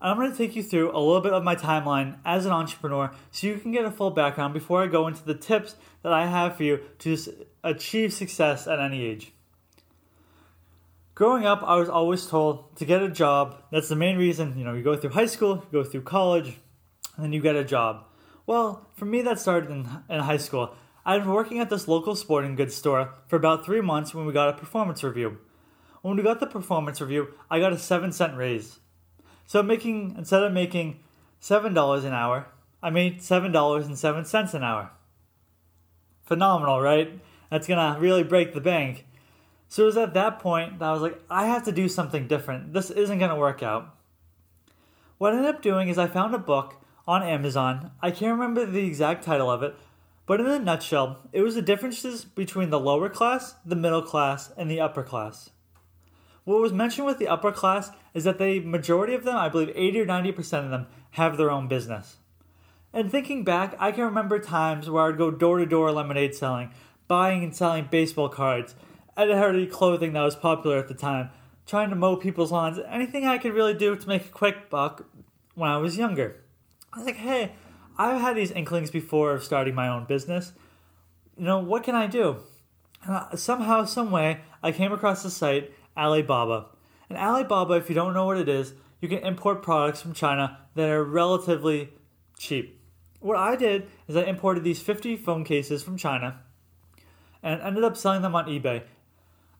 I'm 0.00 0.16
going 0.16 0.30
to 0.30 0.36
take 0.36 0.54
you 0.54 0.62
through 0.62 0.92
a 0.92 1.00
little 1.00 1.20
bit 1.20 1.32
of 1.32 1.42
my 1.42 1.56
timeline 1.56 2.18
as 2.24 2.46
an 2.46 2.52
entrepreneur 2.52 3.10
so 3.32 3.48
you 3.48 3.58
can 3.58 3.72
get 3.72 3.84
a 3.84 3.90
full 3.90 4.12
background 4.12 4.54
before 4.54 4.82
I 4.82 4.86
go 4.86 5.08
into 5.08 5.24
the 5.24 5.34
tips 5.34 5.74
that 6.02 6.12
I 6.12 6.26
have 6.26 6.56
for 6.56 6.62
you 6.62 6.80
to 7.00 7.18
achieve 7.64 8.12
success 8.12 8.68
at 8.68 8.78
any 8.78 9.04
age. 9.04 9.32
Growing 11.18 11.46
up, 11.46 11.64
I 11.64 11.74
was 11.74 11.88
always 11.88 12.26
told 12.26 12.76
to 12.76 12.84
get 12.84 13.02
a 13.02 13.10
job. 13.10 13.60
That's 13.72 13.88
the 13.88 13.96
main 13.96 14.18
reason, 14.18 14.56
you 14.56 14.64
know, 14.64 14.72
you 14.72 14.84
go 14.84 14.94
through 14.94 15.10
high 15.10 15.26
school, 15.26 15.56
you 15.56 15.82
go 15.82 15.82
through 15.82 16.02
college, 16.02 16.60
and 17.16 17.24
then 17.24 17.32
you 17.32 17.40
get 17.40 17.56
a 17.56 17.64
job. 17.64 18.04
Well, 18.46 18.86
for 18.94 19.04
me, 19.04 19.22
that 19.22 19.40
started 19.40 19.68
in, 19.68 19.88
in 20.08 20.20
high 20.20 20.36
school. 20.36 20.76
I'd 21.04 21.22
been 21.22 21.32
working 21.32 21.58
at 21.58 21.70
this 21.70 21.88
local 21.88 22.14
sporting 22.14 22.54
goods 22.54 22.76
store 22.76 23.14
for 23.26 23.34
about 23.34 23.66
three 23.66 23.80
months 23.80 24.14
when 24.14 24.26
we 24.26 24.32
got 24.32 24.50
a 24.50 24.52
performance 24.52 25.02
review. 25.02 25.38
When 26.02 26.16
we 26.16 26.22
got 26.22 26.38
the 26.38 26.46
performance 26.46 27.00
review, 27.00 27.34
I 27.50 27.58
got 27.58 27.72
a 27.72 27.78
7 27.78 28.12
cent 28.12 28.36
raise. 28.36 28.78
So 29.44 29.60
making 29.60 30.14
instead 30.16 30.44
of 30.44 30.52
making 30.52 31.00
seven 31.40 31.74
dollars 31.74 32.04
an 32.04 32.12
hour, 32.12 32.46
I 32.80 32.90
made 32.90 33.22
seven 33.22 33.50
dollars 33.50 33.88
and 33.88 33.98
seven 33.98 34.24
cents 34.24 34.54
an 34.54 34.62
hour. 34.62 34.92
Phenomenal, 36.26 36.80
right? 36.80 37.20
That's 37.50 37.66
gonna 37.66 37.98
really 37.98 38.22
break 38.22 38.54
the 38.54 38.60
bank. 38.60 39.04
So 39.68 39.82
it 39.82 39.86
was 39.86 39.96
at 39.96 40.14
that 40.14 40.38
point 40.38 40.78
that 40.78 40.88
I 40.88 40.92
was 40.92 41.02
like, 41.02 41.20
I 41.30 41.46
have 41.46 41.64
to 41.64 41.72
do 41.72 41.88
something 41.88 42.26
different. 42.26 42.72
This 42.72 42.90
isn't 42.90 43.18
gonna 43.18 43.36
work 43.36 43.62
out. 43.62 43.94
What 45.18 45.32
I 45.32 45.36
ended 45.36 45.54
up 45.54 45.62
doing 45.62 45.88
is 45.88 45.98
I 45.98 46.06
found 46.06 46.34
a 46.34 46.38
book 46.38 46.76
on 47.06 47.22
Amazon. 47.22 47.90
I 48.00 48.10
can't 48.10 48.32
remember 48.32 48.64
the 48.64 48.86
exact 48.86 49.24
title 49.24 49.50
of 49.50 49.62
it, 49.62 49.74
but 50.26 50.40
in 50.40 50.46
a 50.46 50.58
nutshell, 50.58 51.18
it 51.32 51.42
was 51.42 51.54
the 51.54 51.62
differences 51.62 52.24
between 52.24 52.70
the 52.70 52.80
lower 52.80 53.08
class, 53.08 53.54
the 53.64 53.76
middle 53.76 54.02
class, 54.02 54.50
and 54.56 54.70
the 54.70 54.80
upper 54.80 55.02
class. 55.02 55.50
What 56.44 56.62
was 56.62 56.72
mentioned 56.72 57.06
with 57.06 57.18
the 57.18 57.28
upper 57.28 57.52
class 57.52 57.90
is 58.14 58.24
that 58.24 58.38
the 58.38 58.60
majority 58.60 59.14
of 59.14 59.24
them, 59.24 59.36
I 59.36 59.50
believe 59.50 59.72
80 59.74 60.00
or 60.00 60.06
90% 60.06 60.64
of 60.64 60.70
them, 60.70 60.86
have 61.12 61.36
their 61.36 61.50
own 61.50 61.68
business. 61.68 62.16
And 62.92 63.10
thinking 63.10 63.44
back, 63.44 63.74
I 63.78 63.92
can 63.92 64.04
remember 64.04 64.38
times 64.38 64.88
where 64.88 65.04
I'd 65.04 65.18
go 65.18 65.30
door 65.30 65.58
to 65.58 65.66
door 65.66 65.92
lemonade 65.92 66.34
selling, 66.34 66.70
buying 67.06 67.44
and 67.44 67.54
selling 67.54 67.88
baseball 67.90 68.30
cards, 68.30 68.74
Ed 69.18 69.70
clothing 69.70 70.12
that 70.12 70.22
was 70.22 70.36
popular 70.36 70.78
at 70.78 70.86
the 70.86 70.94
time, 70.94 71.30
trying 71.66 71.90
to 71.90 71.96
mow 71.96 72.14
people's 72.14 72.52
lawns, 72.52 72.78
anything 72.88 73.26
I 73.26 73.38
could 73.38 73.52
really 73.52 73.74
do 73.74 73.96
to 73.96 74.08
make 74.08 74.26
a 74.26 74.30
quick 74.30 74.70
buck 74.70 75.06
when 75.56 75.68
I 75.68 75.78
was 75.78 75.98
younger. 75.98 76.36
I 76.92 76.98
was 76.98 77.06
like, 77.06 77.16
hey, 77.16 77.52
I've 77.98 78.20
had 78.20 78.36
these 78.36 78.52
inklings 78.52 78.92
before 78.92 79.32
of 79.32 79.42
starting 79.42 79.74
my 79.74 79.88
own 79.88 80.04
business. 80.04 80.52
You 81.36 81.44
know, 81.44 81.58
what 81.58 81.82
can 81.82 81.96
I 81.96 82.06
do? 82.06 82.36
Uh, 83.06 83.34
somehow, 83.34 83.84
some 83.84 84.12
way, 84.12 84.40
I 84.62 84.70
came 84.70 84.92
across 84.92 85.24
the 85.24 85.30
site 85.30 85.72
Alibaba. 85.96 86.66
And 87.08 87.18
Alibaba, 87.18 87.74
if 87.74 87.88
you 87.88 87.96
don't 87.96 88.14
know 88.14 88.26
what 88.26 88.38
it 88.38 88.48
is, 88.48 88.74
you 89.00 89.08
can 89.08 89.18
import 89.18 89.62
products 89.62 90.00
from 90.00 90.12
China 90.12 90.58
that 90.76 90.88
are 90.88 91.04
relatively 91.04 91.90
cheap. 92.38 92.80
What 93.18 93.36
I 93.36 93.56
did 93.56 93.88
is 94.06 94.16
I 94.16 94.22
imported 94.22 94.62
these 94.62 94.80
50 94.80 95.16
phone 95.16 95.42
cases 95.44 95.82
from 95.82 95.96
China 95.96 96.40
and 97.42 97.60
ended 97.60 97.82
up 97.82 97.96
selling 97.96 98.22
them 98.22 98.36
on 98.36 98.46
eBay. 98.46 98.82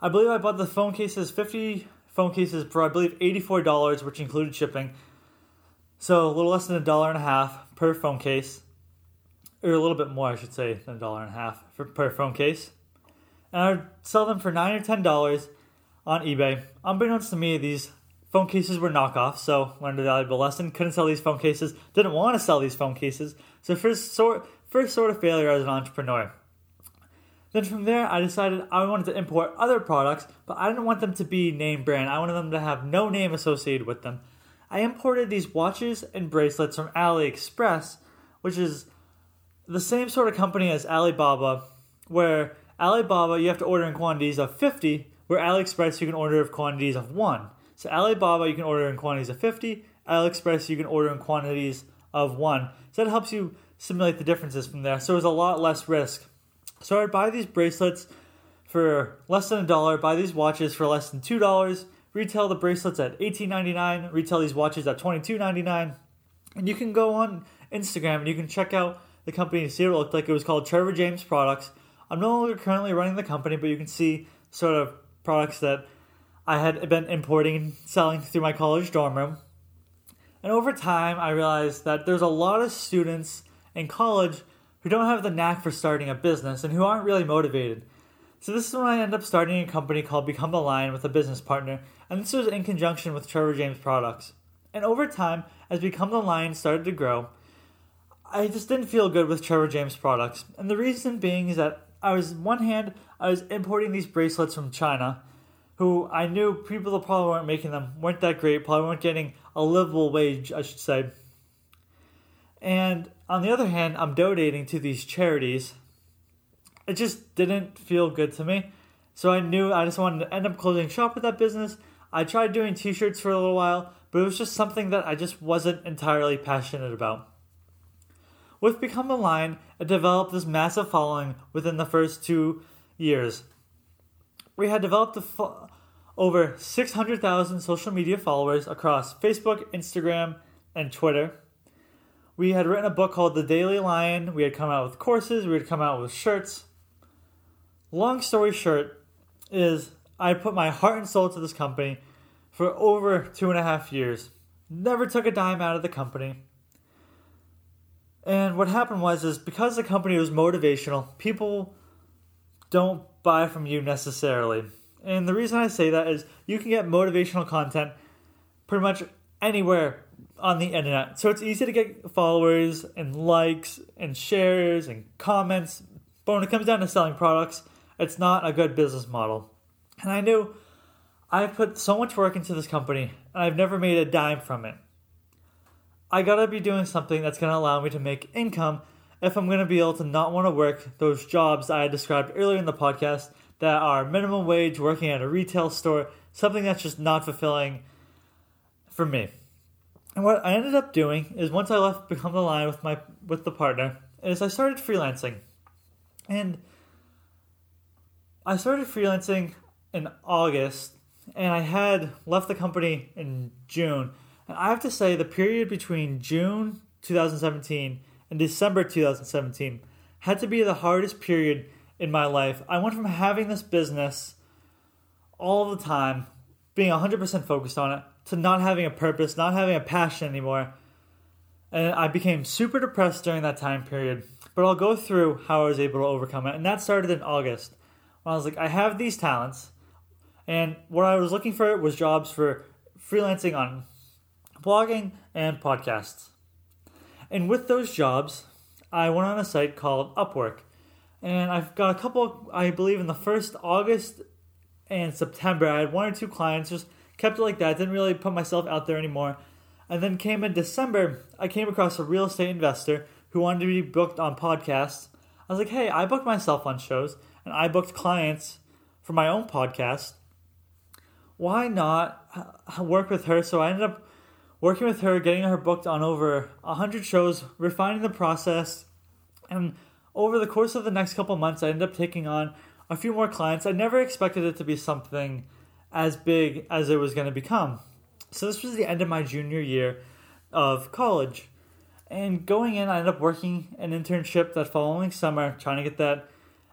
I 0.01 0.09
believe 0.09 0.29
I 0.29 0.39
bought 0.39 0.59
the 0.59 0.67
phone 0.67 0.93
cases, 0.93 1.31
50 1.31 1.89
phone 2.07 2.33
cases 2.33 2.65
for 2.71 2.83
I 2.83 2.89
believe 2.89 3.19
$84, 3.19 4.03
which 4.03 4.21
included 4.21 4.55
shipping. 4.55 4.91
So 5.99 6.29
a 6.29 6.33
little 6.33 6.51
less 6.51 6.67
than 6.67 6.77
a 6.77 6.81
dollar 6.81 7.09
and 7.09 7.19
a 7.19 7.23
half 7.23 7.75
per 7.75 7.95
phone 7.95 8.19
case. 8.19 8.61
Or 9.63 9.73
a 9.73 9.81
little 9.81 9.97
bit 9.97 10.11
more, 10.11 10.29
I 10.29 10.37
should 10.37 10.55
say, 10.55 10.75
than 10.75 10.97
a 10.97 10.99
dollar 10.99 11.23
and 11.23 11.31
a 11.31 11.35
half 11.35 11.65
for, 11.75 11.85
per 11.85 12.11
phone 12.11 12.33
case. 12.33 12.71
And 13.53 13.63
I 13.63 13.71
would 13.71 13.87
sell 14.03 14.25
them 14.25 14.39
for 14.39 14.53
9 14.53 14.75
or 14.75 14.81
$10 14.81 15.49
on 16.07 16.21
eBay. 16.23 16.63
Unbeknownst 16.85 17.31
to 17.31 17.37
me, 17.37 17.59
these 17.59 17.91
phone 18.31 18.47
cases 18.47 18.79
were 18.79 18.91
knockoffs, 18.91 19.39
so 19.39 19.73
learned 19.81 19.99
a 19.99 20.05
valuable 20.05 20.39
lesson. 20.39 20.71
Couldn't 20.71 20.93
sell 20.93 21.07
these 21.07 21.21
phone 21.21 21.39
cases, 21.39 21.75
didn't 21.95 22.13
want 22.13 22.35
to 22.35 22.39
sell 22.39 22.61
these 22.61 22.75
phone 22.75 22.95
cases. 22.95 23.35
So 23.63 23.75
first 23.75 24.15
sort 24.15 24.49
first 24.69 24.95
sort 24.95 25.11
of 25.11 25.21
failure 25.21 25.51
as 25.51 25.63
an 25.63 25.69
entrepreneur. 25.69 26.33
Then 27.53 27.65
from 27.65 27.85
there, 27.85 28.07
I 28.07 28.21
decided 28.21 28.63
I 28.71 28.85
wanted 28.85 29.07
to 29.07 29.17
import 29.17 29.53
other 29.57 29.81
products, 29.81 30.27
but 30.47 30.59
I 30.59 30.69
didn't 30.69 30.85
want 30.85 31.01
them 31.01 31.15
to 31.15 31.25
be 31.25 31.51
name 31.51 31.83
brand. 31.85 32.11
I 32.11 32.19
wanted 32.19 32.35
them 32.35 32.51
to 32.51 32.61
have 32.61 32.85
no 32.85 33.09
name 33.09 33.33
associated 33.33 33.87
with 33.87 34.03
them. 34.03 34.21
I 34.71 34.81
imported 34.81 35.31
these 35.31 35.55
watches 35.55 36.05
and 36.13 36.29
bracelets 36.29 36.77
from 36.77 36.89
AliExpress, 36.89 37.97
which 38.43 38.59
is 38.59 38.87
the 39.67 39.81
same 39.81 40.09
sort 40.09 40.29
of 40.29 40.35
company 40.35 40.71
as 40.71 40.85
Alibaba, 40.85 41.65
where 42.09 42.57
Alibaba 42.79 43.41
you 43.41 43.49
have 43.49 43.59
to 43.59 43.65
order 43.65 43.85
in 43.85 43.95
quantities 43.95 44.39
of 44.39 44.59
50, 44.59 45.11
where 45.27 45.41
AliExpress 45.41 46.01
you 46.01 46.07
can 46.07 46.15
order 46.15 46.43
in 46.43 46.49
quantities 46.49 46.97
of 46.97 47.13
one. 47.13 47.49
So 47.77 47.89
Alibaba 47.91 48.47
you 48.49 48.55
can 48.55 48.65
order 48.65 48.89
in 48.89 48.97
quantities 48.97 49.31
of 49.31 49.41
50, 49.41 49.85
AliExpress 50.07 50.69
you 50.69 50.77
can 50.77 50.87
order 50.87 51.11
in 51.13 51.19
quantities 51.19 51.85
of 52.13 52.37
one. 52.37 52.71
So 52.93 53.05
that 53.05 53.11
helps 53.11 53.33
you 53.33 53.55
simulate 53.79 54.19
the 54.19 54.25
differences 54.25 54.67
from 54.67 54.83
there. 54.83 55.01
So 55.01 55.13
there's 55.13 55.25
a 55.25 55.31
lot 55.31 55.61
less 55.61 55.89
risk. 55.89 56.29
So 56.81 57.03
I'd 57.03 57.11
buy 57.11 57.31
these 57.31 57.47
bracelets 57.47 58.07
for 58.69 59.19
less 59.29 59.49
than 59.49 59.65
a 59.65 59.67
dollar, 59.67 59.97
buy 59.99 60.15
these 60.15 60.35
watches 60.35 60.75
for 60.75 60.87
less 60.87 61.11
than 61.11 61.21
two 61.21 61.39
dollars, 61.39 61.87
retail 62.13 62.49
the 62.49 62.55
bracelets 62.55 63.01
at 63.01 63.19
$18.99, 63.19 64.13
retail 64.13 64.41
these 64.41 64.55
watches 64.55 64.87
at 64.87 64.99
$22.99. 64.99 65.97
And 66.57 66.69
you 66.69 66.75
can 66.75 66.93
go 66.93 67.15
on 67.15 67.45
Instagram 67.73 68.17
and 68.17 68.29
you 68.29 68.35
can 68.35 68.49
check 68.49 68.75
out 68.75 69.03
the 69.25 69.33
company 69.33 69.63
and 69.63 69.73
see 69.73 69.87
what 69.87 69.95
it 69.95 69.99
looked 69.99 70.15
like. 70.15 70.29
It 70.29 70.33
was 70.33 70.45
called 70.45 70.67
Trevor 70.67 70.93
James 70.93 71.23
Products. 71.23 71.71
I'm 72.11 72.21
no 72.21 72.41
longer 72.41 72.57
currently 72.57 72.93
running 72.93 73.17
the 73.17 73.23
company, 73.23 73.57
but 73.57 73.69
you 73.69 73.77
can 73.77 73.87
see 73.87 74.27
sort 74.51 74.75
of 74.75 74.95
products 75.23 75.61
that 75.61 75.87
I 76.47 76.59
had 76.59 76.89
been 76.89 77.05
importing 77.05 77.57
and 77.57 77.75
selling 77.85 78.21
through 78.23 78.41
my 78.41 78.53
college 78.53 78.91
dorm 78.91 79.17
room. 79.17 79.37
And 80.43 80.53
over 80.53 80.73
time, 80.73 81.19
I 81.19 81.31
realized 81.31 81.85
that 81.85 82.07
there's 82.07 82.23
a 82.23 82.27
lot 82.29 82.63
of 82.63 82.73
students 82.73 83.43
in 83.75 83.89
college 83.89 84.43
who 84.81 84.89
don't 84.89 85.07
have 85.07 85.23
the 85.23 85.31
knack 85.31 85.63
for 85.63 85.71
starting 85.71 86.09
a 86.09 86.15
business 86.15 86.65
and 86.65 86.73
who 86.73 86.85
aren't 86.85 87.05
really 87.05 87.25
motivated. 87.25 87.83
So 88.41 88.53
this 88.53 88.69
is 88.69 88.75
when 88.75 88.87
I 88.87 89.01
end 89.01 89.15
up 89.15 89.25
starting 89.25 89.61
a 89.61 89.71
company 89.71 90.03
called 90.03 90.27
Become 90.27 90.53
the 90.53 90.61
Lion 90.61 90.93
with 90.93 91.05
a 91.05 91.09
business 91.09 91.41
partner, 91.41 91.81
and 92.09 92.23
this 92.23 92.33
was 92.33 92.47
in 92.47 92.63
conjunction 92.63 93.13
with 93.13 93.27
Trevor 93.27 93.55
James 93.55 93.79
Products. 93.79 94.33
And 94.73 94.85
over 94.85 95.07
time, 95.07 95.45
as 95.69 95.81
Become 95.81 96.11
the 96.11 96.23
Lion 96.23 96.55
started 96.55 96.85
to 96.85 96.93
grow, 96.93 97.29
I 98.31 98.47
just 98.47 98.69
didn't 98.69 98.87
feel 98.87 99.09
good 99.09 99.27
with 99.27 99.43
Trevor 99.43 99.67
James 99.67 99.97
Products. 99.97 100.45
And 100.57 100.71
the 100.71 100.77
reason 100.77 101.19
being 101.19 101.49
is 101.49 101.57
that 101.57 101.87
I 102.01 102.13
was 102.13 102.33
one 102.33 102.63
hand 102.63 102.95
I 103.19 103.31
was 103.31 103.43
importing 103.51 103.91
these 103.91 104.07
bracelets 104.07 104.55
from 104.55 104.71
China, 104.71 105.23
who 105.77 106.09
I 106.13 106.29
knew 106.29 106.55
people 106.55 106.93
that 106.93 107.07
probably 107.07 107.31
weren't 107.31 107.47
making 107.47 107.73
them 107.73 107.95
weren't 108.01 108.21
that 108.21 108.39
great, 108.39 108.65
probably 108.65 108.89
weren't 108.89 109.01
getting 109.01 109.33
a 109.57 109.63
livable 109.63 110.13
wage, 110.13 110.53
I 110.53 110.63
should 110.63 110.79
say. 110.79 111.11
And 112.61 113.11
on 113.29 113.43
the 113.43 113.51
other 113.51 113.69
hand, 113.69 113.97
I'm 113.97 114.15
donating 114.15 114.67
to 114.67 114.79
these 114.79 115.05
charities. 115.05 115.75
It 116.87 116.95
just 116.95 117.35
didn't 117.35 117.79
feel 117.79 118.11
good 118.11 118.33
to 118.35 118.45
me. 118.45 118.73
So 119.15 119.31
I 119.33 119.41
knew 119.41 119.73
I 119.73 119.85
just 119.85 119.99
wanted 119.99 120.25
to 120.25 120.35
end 120.35 120.47
up 120.47 120.57
closing 120.57 120.89
shop 120.89 121.15
with 121.15 121.23
that 121.23 121.39
business. 121.39 121.77
I 122.13 122.25
tried 122.25 122.53
doing 122.53 122.75
t 122.75 122.93
shirts 122.93 123.21
for 123.21 123.31
a 123.31 123.37
little 123.37 123.55
while, 123.55 123.93
but 124.11 124.21
it 124.21 124.25
was 124.25 124.39
just 124.39 124.53
something 124.53 124.91
that 124.91 125.07
I 125.07 125.15
just 125.15 125.43
wasn't 125.43 125.85
entirely 125.85 126.37
passionate 126.37 126.93
about. 126.93 127.29
With 128.61 128.81
Become 128.81 129.09
Lion, 129.09 129.59
it 129.79 129.87
developed 129.87 130.33
this 130.33 130.47
massive 130.47 130.91
following 130.91 131.37
within 131.53 131.77
the 131.77 131.87
first 131.87 132.25
two 132.25 132.63
years. 132.97 133.45
We 134.57 134.69
had 134.69 134.83
developed 134.83 135.23
fo- 135.23 135.69
over 136.17 136.55
600,000 136.59 137.61
social 137.61 137.93
media 137.93 138.19
followers 138.19 138.67
across 138.67 139.15
Facebook, 139.15 139.65
Instagram, 139.73 140.37
and 140.75 140.91
Twitter. 140.91 141.35
We 142.39 142.53
had 142.53 142.69
written 142.69 142.85
a 142.85 142.91
book 142.91 143.13
called 143.13 143.35
The 143.35 143.43
Daily 143.43 143.81
Lion. 143.81 144.33
We 144.33 144.45
had 144.45 144.55
come 144.55 144.71
out 144.71 144.89
with 144.89 145.01
courses, 145.01 145.45
we 145.45 145.55
had 145.55 145.67
come 145.67 145.83
out 145.83 146.01
with 146.01 146.13
shirts. 146.13 146.67
Long 147.91 148.23
story 148.23 148.53
short, 148.53 149.05
is 149.51 149.91
I 150.21 150.35
put 150.35 150.55
my 150.55 150.71
heart 150.71 150.99
and 150.99 151.09
soul 151.09 151.29
to 151.31 151.41
this 151.41 151.53
company 151.53 151.99
for 152.53 152.73
over 152.77 153.25
two 153.25 153.51
and 153.51 153.59
a 153.59 153.65
half 153.65 153.93
years. 153.93 154.31
never 154.71 155.05
took 155.05 155.27
a 155.27 155.33
dime 155.33 155.61
out 155.61 155.75
of 155.75 155.83
the 155.83 155.89
company. 155.89 156.37
And 158.25 158.57
what 158.57 158.69
happened 158.69 159.03
was 159.03 159.25
is 159.25 159.37
because 159.37 159.75
the 159.75 159.83
company 159.83 160.17
was 160.17 160.31
motivational, 160.31 161.19
people 161.19 161.75
don't 162.71 163.03
buy 163.25 163.49
from 163.49 163.67
you 163.67 163.83
necessarily. 163.83 164.63
And 165.03 165.27
the 165.27 165.35
reason 165.35 165.59
I 165.59 165.67
say 165.67 165.91
that 165.91 166.07
is 166.07 166.25
you 166.47 166.61
can 166.61 166.71
get 166.71 166.87
motivational 166.87 167.49
content 167.49 167.95
pretty 168.69 168.83
much 168.83 169.03
anywhere 169.43 170.05
on 170.41 170.59
the 170.59 170.67
internet. 170.67 171.19
So 171.19 171.31
it's 171.31 171.43
easy 171.43 171.67
to 171.67 171.73
get 171.73 172.11
followers 172.11 172.85
and 172.97 173.15
likes 173.15 173.81
and 173.97 174.17
shares 174.17 174.89
and 174.89 175.05
comments. 175.19 175.83
But 176.25 176.35
when 176.35 176.43
it 176.43 176.51
comes 176.51 176.67
down 176.67 176.81
to 176.81 176.89
selling 176.89 177.15
products, 177.15 177.63
it's 177.99 178.19
not 178.19 178.47
a 178.47 178.53
good 178.53 178.75
business 178.75 179.09
model. 179.09 179.51
And 180.03 180.11
I 180.11 180.21
knew 180.21 180.55
I've 181.31 181.55
put 181.55 181.79
so 181.79 181.99
much 181.99 182.17
work 182.17 182.37
into 182.37 182.55
this 182.55 182.67
company 182.67 183.13
and 183.35 183.43
I've 183.43 183.57
never 183.57 183.79
made 183.79 183.99
a 183.99 184.05
dime 184.05 184.41
from 184.41 184.65
it. 184.65 184.75
I 186.11 186.23
gotta 186.23 186.47
be 186.47 186.61
doing 186.61 186.87
something 186.87 187.21
that's 187.21 187.39
gonna 187.39 187.57
allow 187.57 187.81
me 187.81 187.91
to 187.91 187.99
make 187.99 188.31
income 188.35 188.81
if 189.21 189.37
I'm 189.37 189.49
gonna 189.49 189.67
be 189.67 189.79
able 189.79 189.95
to 189.95 190.05
not 190.05 190.33
wanna 190.33 190.51
work 190.51 190.99
those 190.99 191.27
jobs 191.27 191.69
I 191.69 191.89
described 191.89 192.33
earlier 192.35 192.57
in 192.57 192.65
the 192.65 192.73
podcast 192.73 193.31
that 193.59 193.83
are 193.83 194.05
minimum 194.05 194.47
wage, 194.47 194.79
working 194.79 195.11
at 195.11 195.21
a 195.21 195.29
retail 195.29 195.69
store, 195.69 196.09
something 196.33 196.63
that's 196.63 196.83
just 196.83 196.99
not 196.99 197.25
fulfilling 197.25 197.83
for 198.91 199.05
me. 199.05 199.29
And 200.19 200.25
what 200.25 200.45
I 200.45 200.55
ended 200.55 200.75
up 200.75 200.93
doing 200.93 201.33
is 201.37 201.53
once 201.53 201.71
I 201.71 201.77
left 201.77 202.09
Become 202.09 202.33
the 202.33 202.43
Lion 202.43 202.67
with 202.67 202.83
my 202.83 202.99
with 203.25 203.45
the 203.45 203.53
partner, 203.53 203.99
is 204.21 204.43
I 204.43 204.49
started 204.49 204.79
freelancing. 204.79 205.37
And 206.29 206.59
I 208.45 208.57
started 208.57 208.89
freelancing 208.89 209.55
in 209.95 210.09
August 210.25 210.95
and 211.37 211.53
I 211.53 211.61
had 211.61 212.11
left 212.27 212.49
the 212.49 212.57
company 212.57 213.13
in 213.15 213.53
June. 213.69 214.11
And 214.49 214.57
I 214.57 214.71
have 214.71 214.81
to 214.81 214.91
say 214.91 215.15
the 215.15 215.25
period 215.25 215.69
between 215.69 216.19
June 216.19 216.81
2017 217.03 218.01
and 218.29 218.41
December 218.41 218.83
2017 218.83 219.83
had 220.19 220.41
to 220.41 220.49
be 220.49 220.65
the 220.65 220.75
hardest 220.75 221.21
period 221.21 221.67
in 222.01 222.11
my 222.11 222.27
life. 222.27 222.65
I 222.69 222.79
went 222.79 222.97
from 222.97 223.05
having 223.05 223.47
this 223.47 223.63
business 223.63 224.35
all 225.39 225.71
the 225.71 225.81
time, 225.81 226.27
being 226.75 226.91
100% 226.91 227.45
focused 227.45 227.79
on 227.79 227.93
it, 227.93 228.03
to 228.29 228.37
not 228.37 228.61
having 228.61 228.85
a 228.85 228.91
purpose, 228.91 229.37
not 229.37 229.55
having 229.55 229.75
a 229.75 229.81
passion 229.81 230.29
anymore. 230.29 230.75
And 231.71 231.95
I 231.95 232.09
became 232.09 232.45
super 232.45 232.81
depressed 232.81 233.25
during 233.25 233.43
that 233.43 233.57
time 233.57 233.85
period. 233.85 234.25
But 234.55 234.65
I'll 234.65 234.75
go 234.75 234.97
through 234.97 235.43
how 235.47 235.65
I 235.65 235.69
was 235.69 235.79
able 235.79 236.01
to 236.01 236.07
overcome 236.07 236.47
it. 236.47 236.55
And 236.55 236.65
that 236.65 236.81
started 236.81 237.11
in 237.11 237.23
August. 237.23 237.75
When 238.23 238.33
I 238.33 238.37
was 238.37 238.45
like, 238.45 238.57
I 238.57 238.69
have 238.69 238.99
these 238.99 239.17
talents. 239.17 239.71
And 240.47 240.77
what 240.89 241.05
I 241.05 241.17
was 241.17 241.31
looking 241.31 241.53
for 241.53 241.77
was 241.77 241.95
jobs 241.95 242.31
for 242.31 242.65
freelancing 242.99 243.57
on 243.57 243.85
blogging 244.63 245.13
and 245.35 245.61
podcasts. 245.61 246.29
And 247.31 247.49
with 247.49 247.69
those 247.69 247.93
jobs, 247.93 248.45
I 248.93 249.11
went 249.11 249.29
on 249.29 249.39
a 249.39 249.45
site 249.45 249.77
called 249.77 250.15
Upwork. 250.17 250.61
And 251.23 251.51
I've 251.51 251.75
got 251.75 251.95
a 251.95 251.99
couple, 251.99 252.49
I 252.53 252.71
believe, 252.71 253.01
in 253.01 253.07
the 253.07 253.15
first 253.15 253.57
August 253.63 254.23
and 254.89 255.15
September, 255.15 255.69
I 255.69 255.81
had 255.81 255.93
one 255.93 256.07
or 256.07 256.15
two 256.15 256.29
clients, 256.29 256.71
just 256.71 256.87
kept 257.19 257.39
it 257.39 257.43
like 257.43 257.59
that, 257.59 257.77
didn't 257.77 257.93
really 257.93 258.15
put 258.15 258.33
myself 258.33 258.67
out 258.67 258.87
there 258.87 258.97
anymore. 258.97 259.37
And 259.89 260.03
then 260.03 260.17
came 260.17 260.45
in 260.45 260.53
December, 260.53 261.25
I 261.39 261.49
came 261.49 261.69
across 261.69 261.99
a 261.99 262.05
real 262.05 262.27
estate 262.27 262.49
investor 262.49 263.07
who 263.31 263.41
wanted 263.41 263.61
to 263.61 263.67
be 263.67 263.83
booked 263.83 264.19
on 264.19 264.37
podcasts. 264.37 265.09
I 265.49 265.53
was 265.53 265.59
like, 265.59 265.69
hey, 265.69 265.89
I 265.91 266.07
booked 266.07 266.27
myself 266.27 266.67
on 266.67 266.79
shows 266.79 267.17
and 267.45 267.53
I 267.53 267.69
booked 267.69 267.95
clients 267.95 268.59
for 269.03 269.13
my 269.13 269.29
own 269.29 269.47
podcast. 269.47 270.15
Why 271.37 271.69
not 271.69 272.27
uh, 272.79 272.83
work 272.83 273.11
with 273.11 273.25
her? 273.25 273.43
So 273.43 273.61
I 273.61 273.71
ended 273.71 273.85
up 273.85 274.07
working 274.61 274.87
with 274.87 275.01
her, 275.01 275.21
getting 275.21 275.45
her 275.45 275.57
booked 275.57 275.87
on 275.87 276.03
over 276.03 276.51
100 276.63 277.05
shows, 277.05 277.45
refining 277.57 278.03
the 278.03 278.11
process. 278.11 278.87
And 279.49 279.77
over 280.15 280.39
the 280.39 280.47
course 280.47 280.75
of 280.75 280.85
the 280.85 280.91
next 280.91 281.15
couple 281.15 281.37
months, 281.37 281.63
I 281.63 281.69
ended 281.69 281.89
up 281.89 281.97
taking 281.97 282.27
on 282.27 282.55
a 282.91 282.97
few 282.97 283.13
more 283.13 283.29
clients. 283.29 283.67
I 283.67 283.73
never 283.73 284.01
expected 284.01 284.45
it 284.45 284.57
to 284.57 284.65
be 284.65 284.77
something 284.77 285.47
as 285.93 286.17
big 286.17 286.67
as 286.71 286.91
it 286.91 286.97
was 286.97 287.15
going 287.15 287.27
to 287.27 287.33
become. 287.33 287.81
So 288.31 288.47
this 288.47 288.63
was 288.63 288.77
the 288.77 288.87
end 288.87 289.01
of 289.01 289.09
my 289.09 289.23
junior 289.23 289.61
year 289.61 290.03
of 290.53 290.93
college. 290.93 291.49
And 292.11 292.47
going 292.47 292.75
in, 292.75 292.89
I 292.89 292.99
ended 292.99 293.15
up 293.15 293.21
working 293.21 293.75
an 293.79 293.91
internship 293.91 294.55
that 294.55 294.69
following 294.69 295.11
summer, 295.11 295.57
trying 295.59 295.79
to 295.79 295.83
get 295.83 295.99
that 295.99 296.29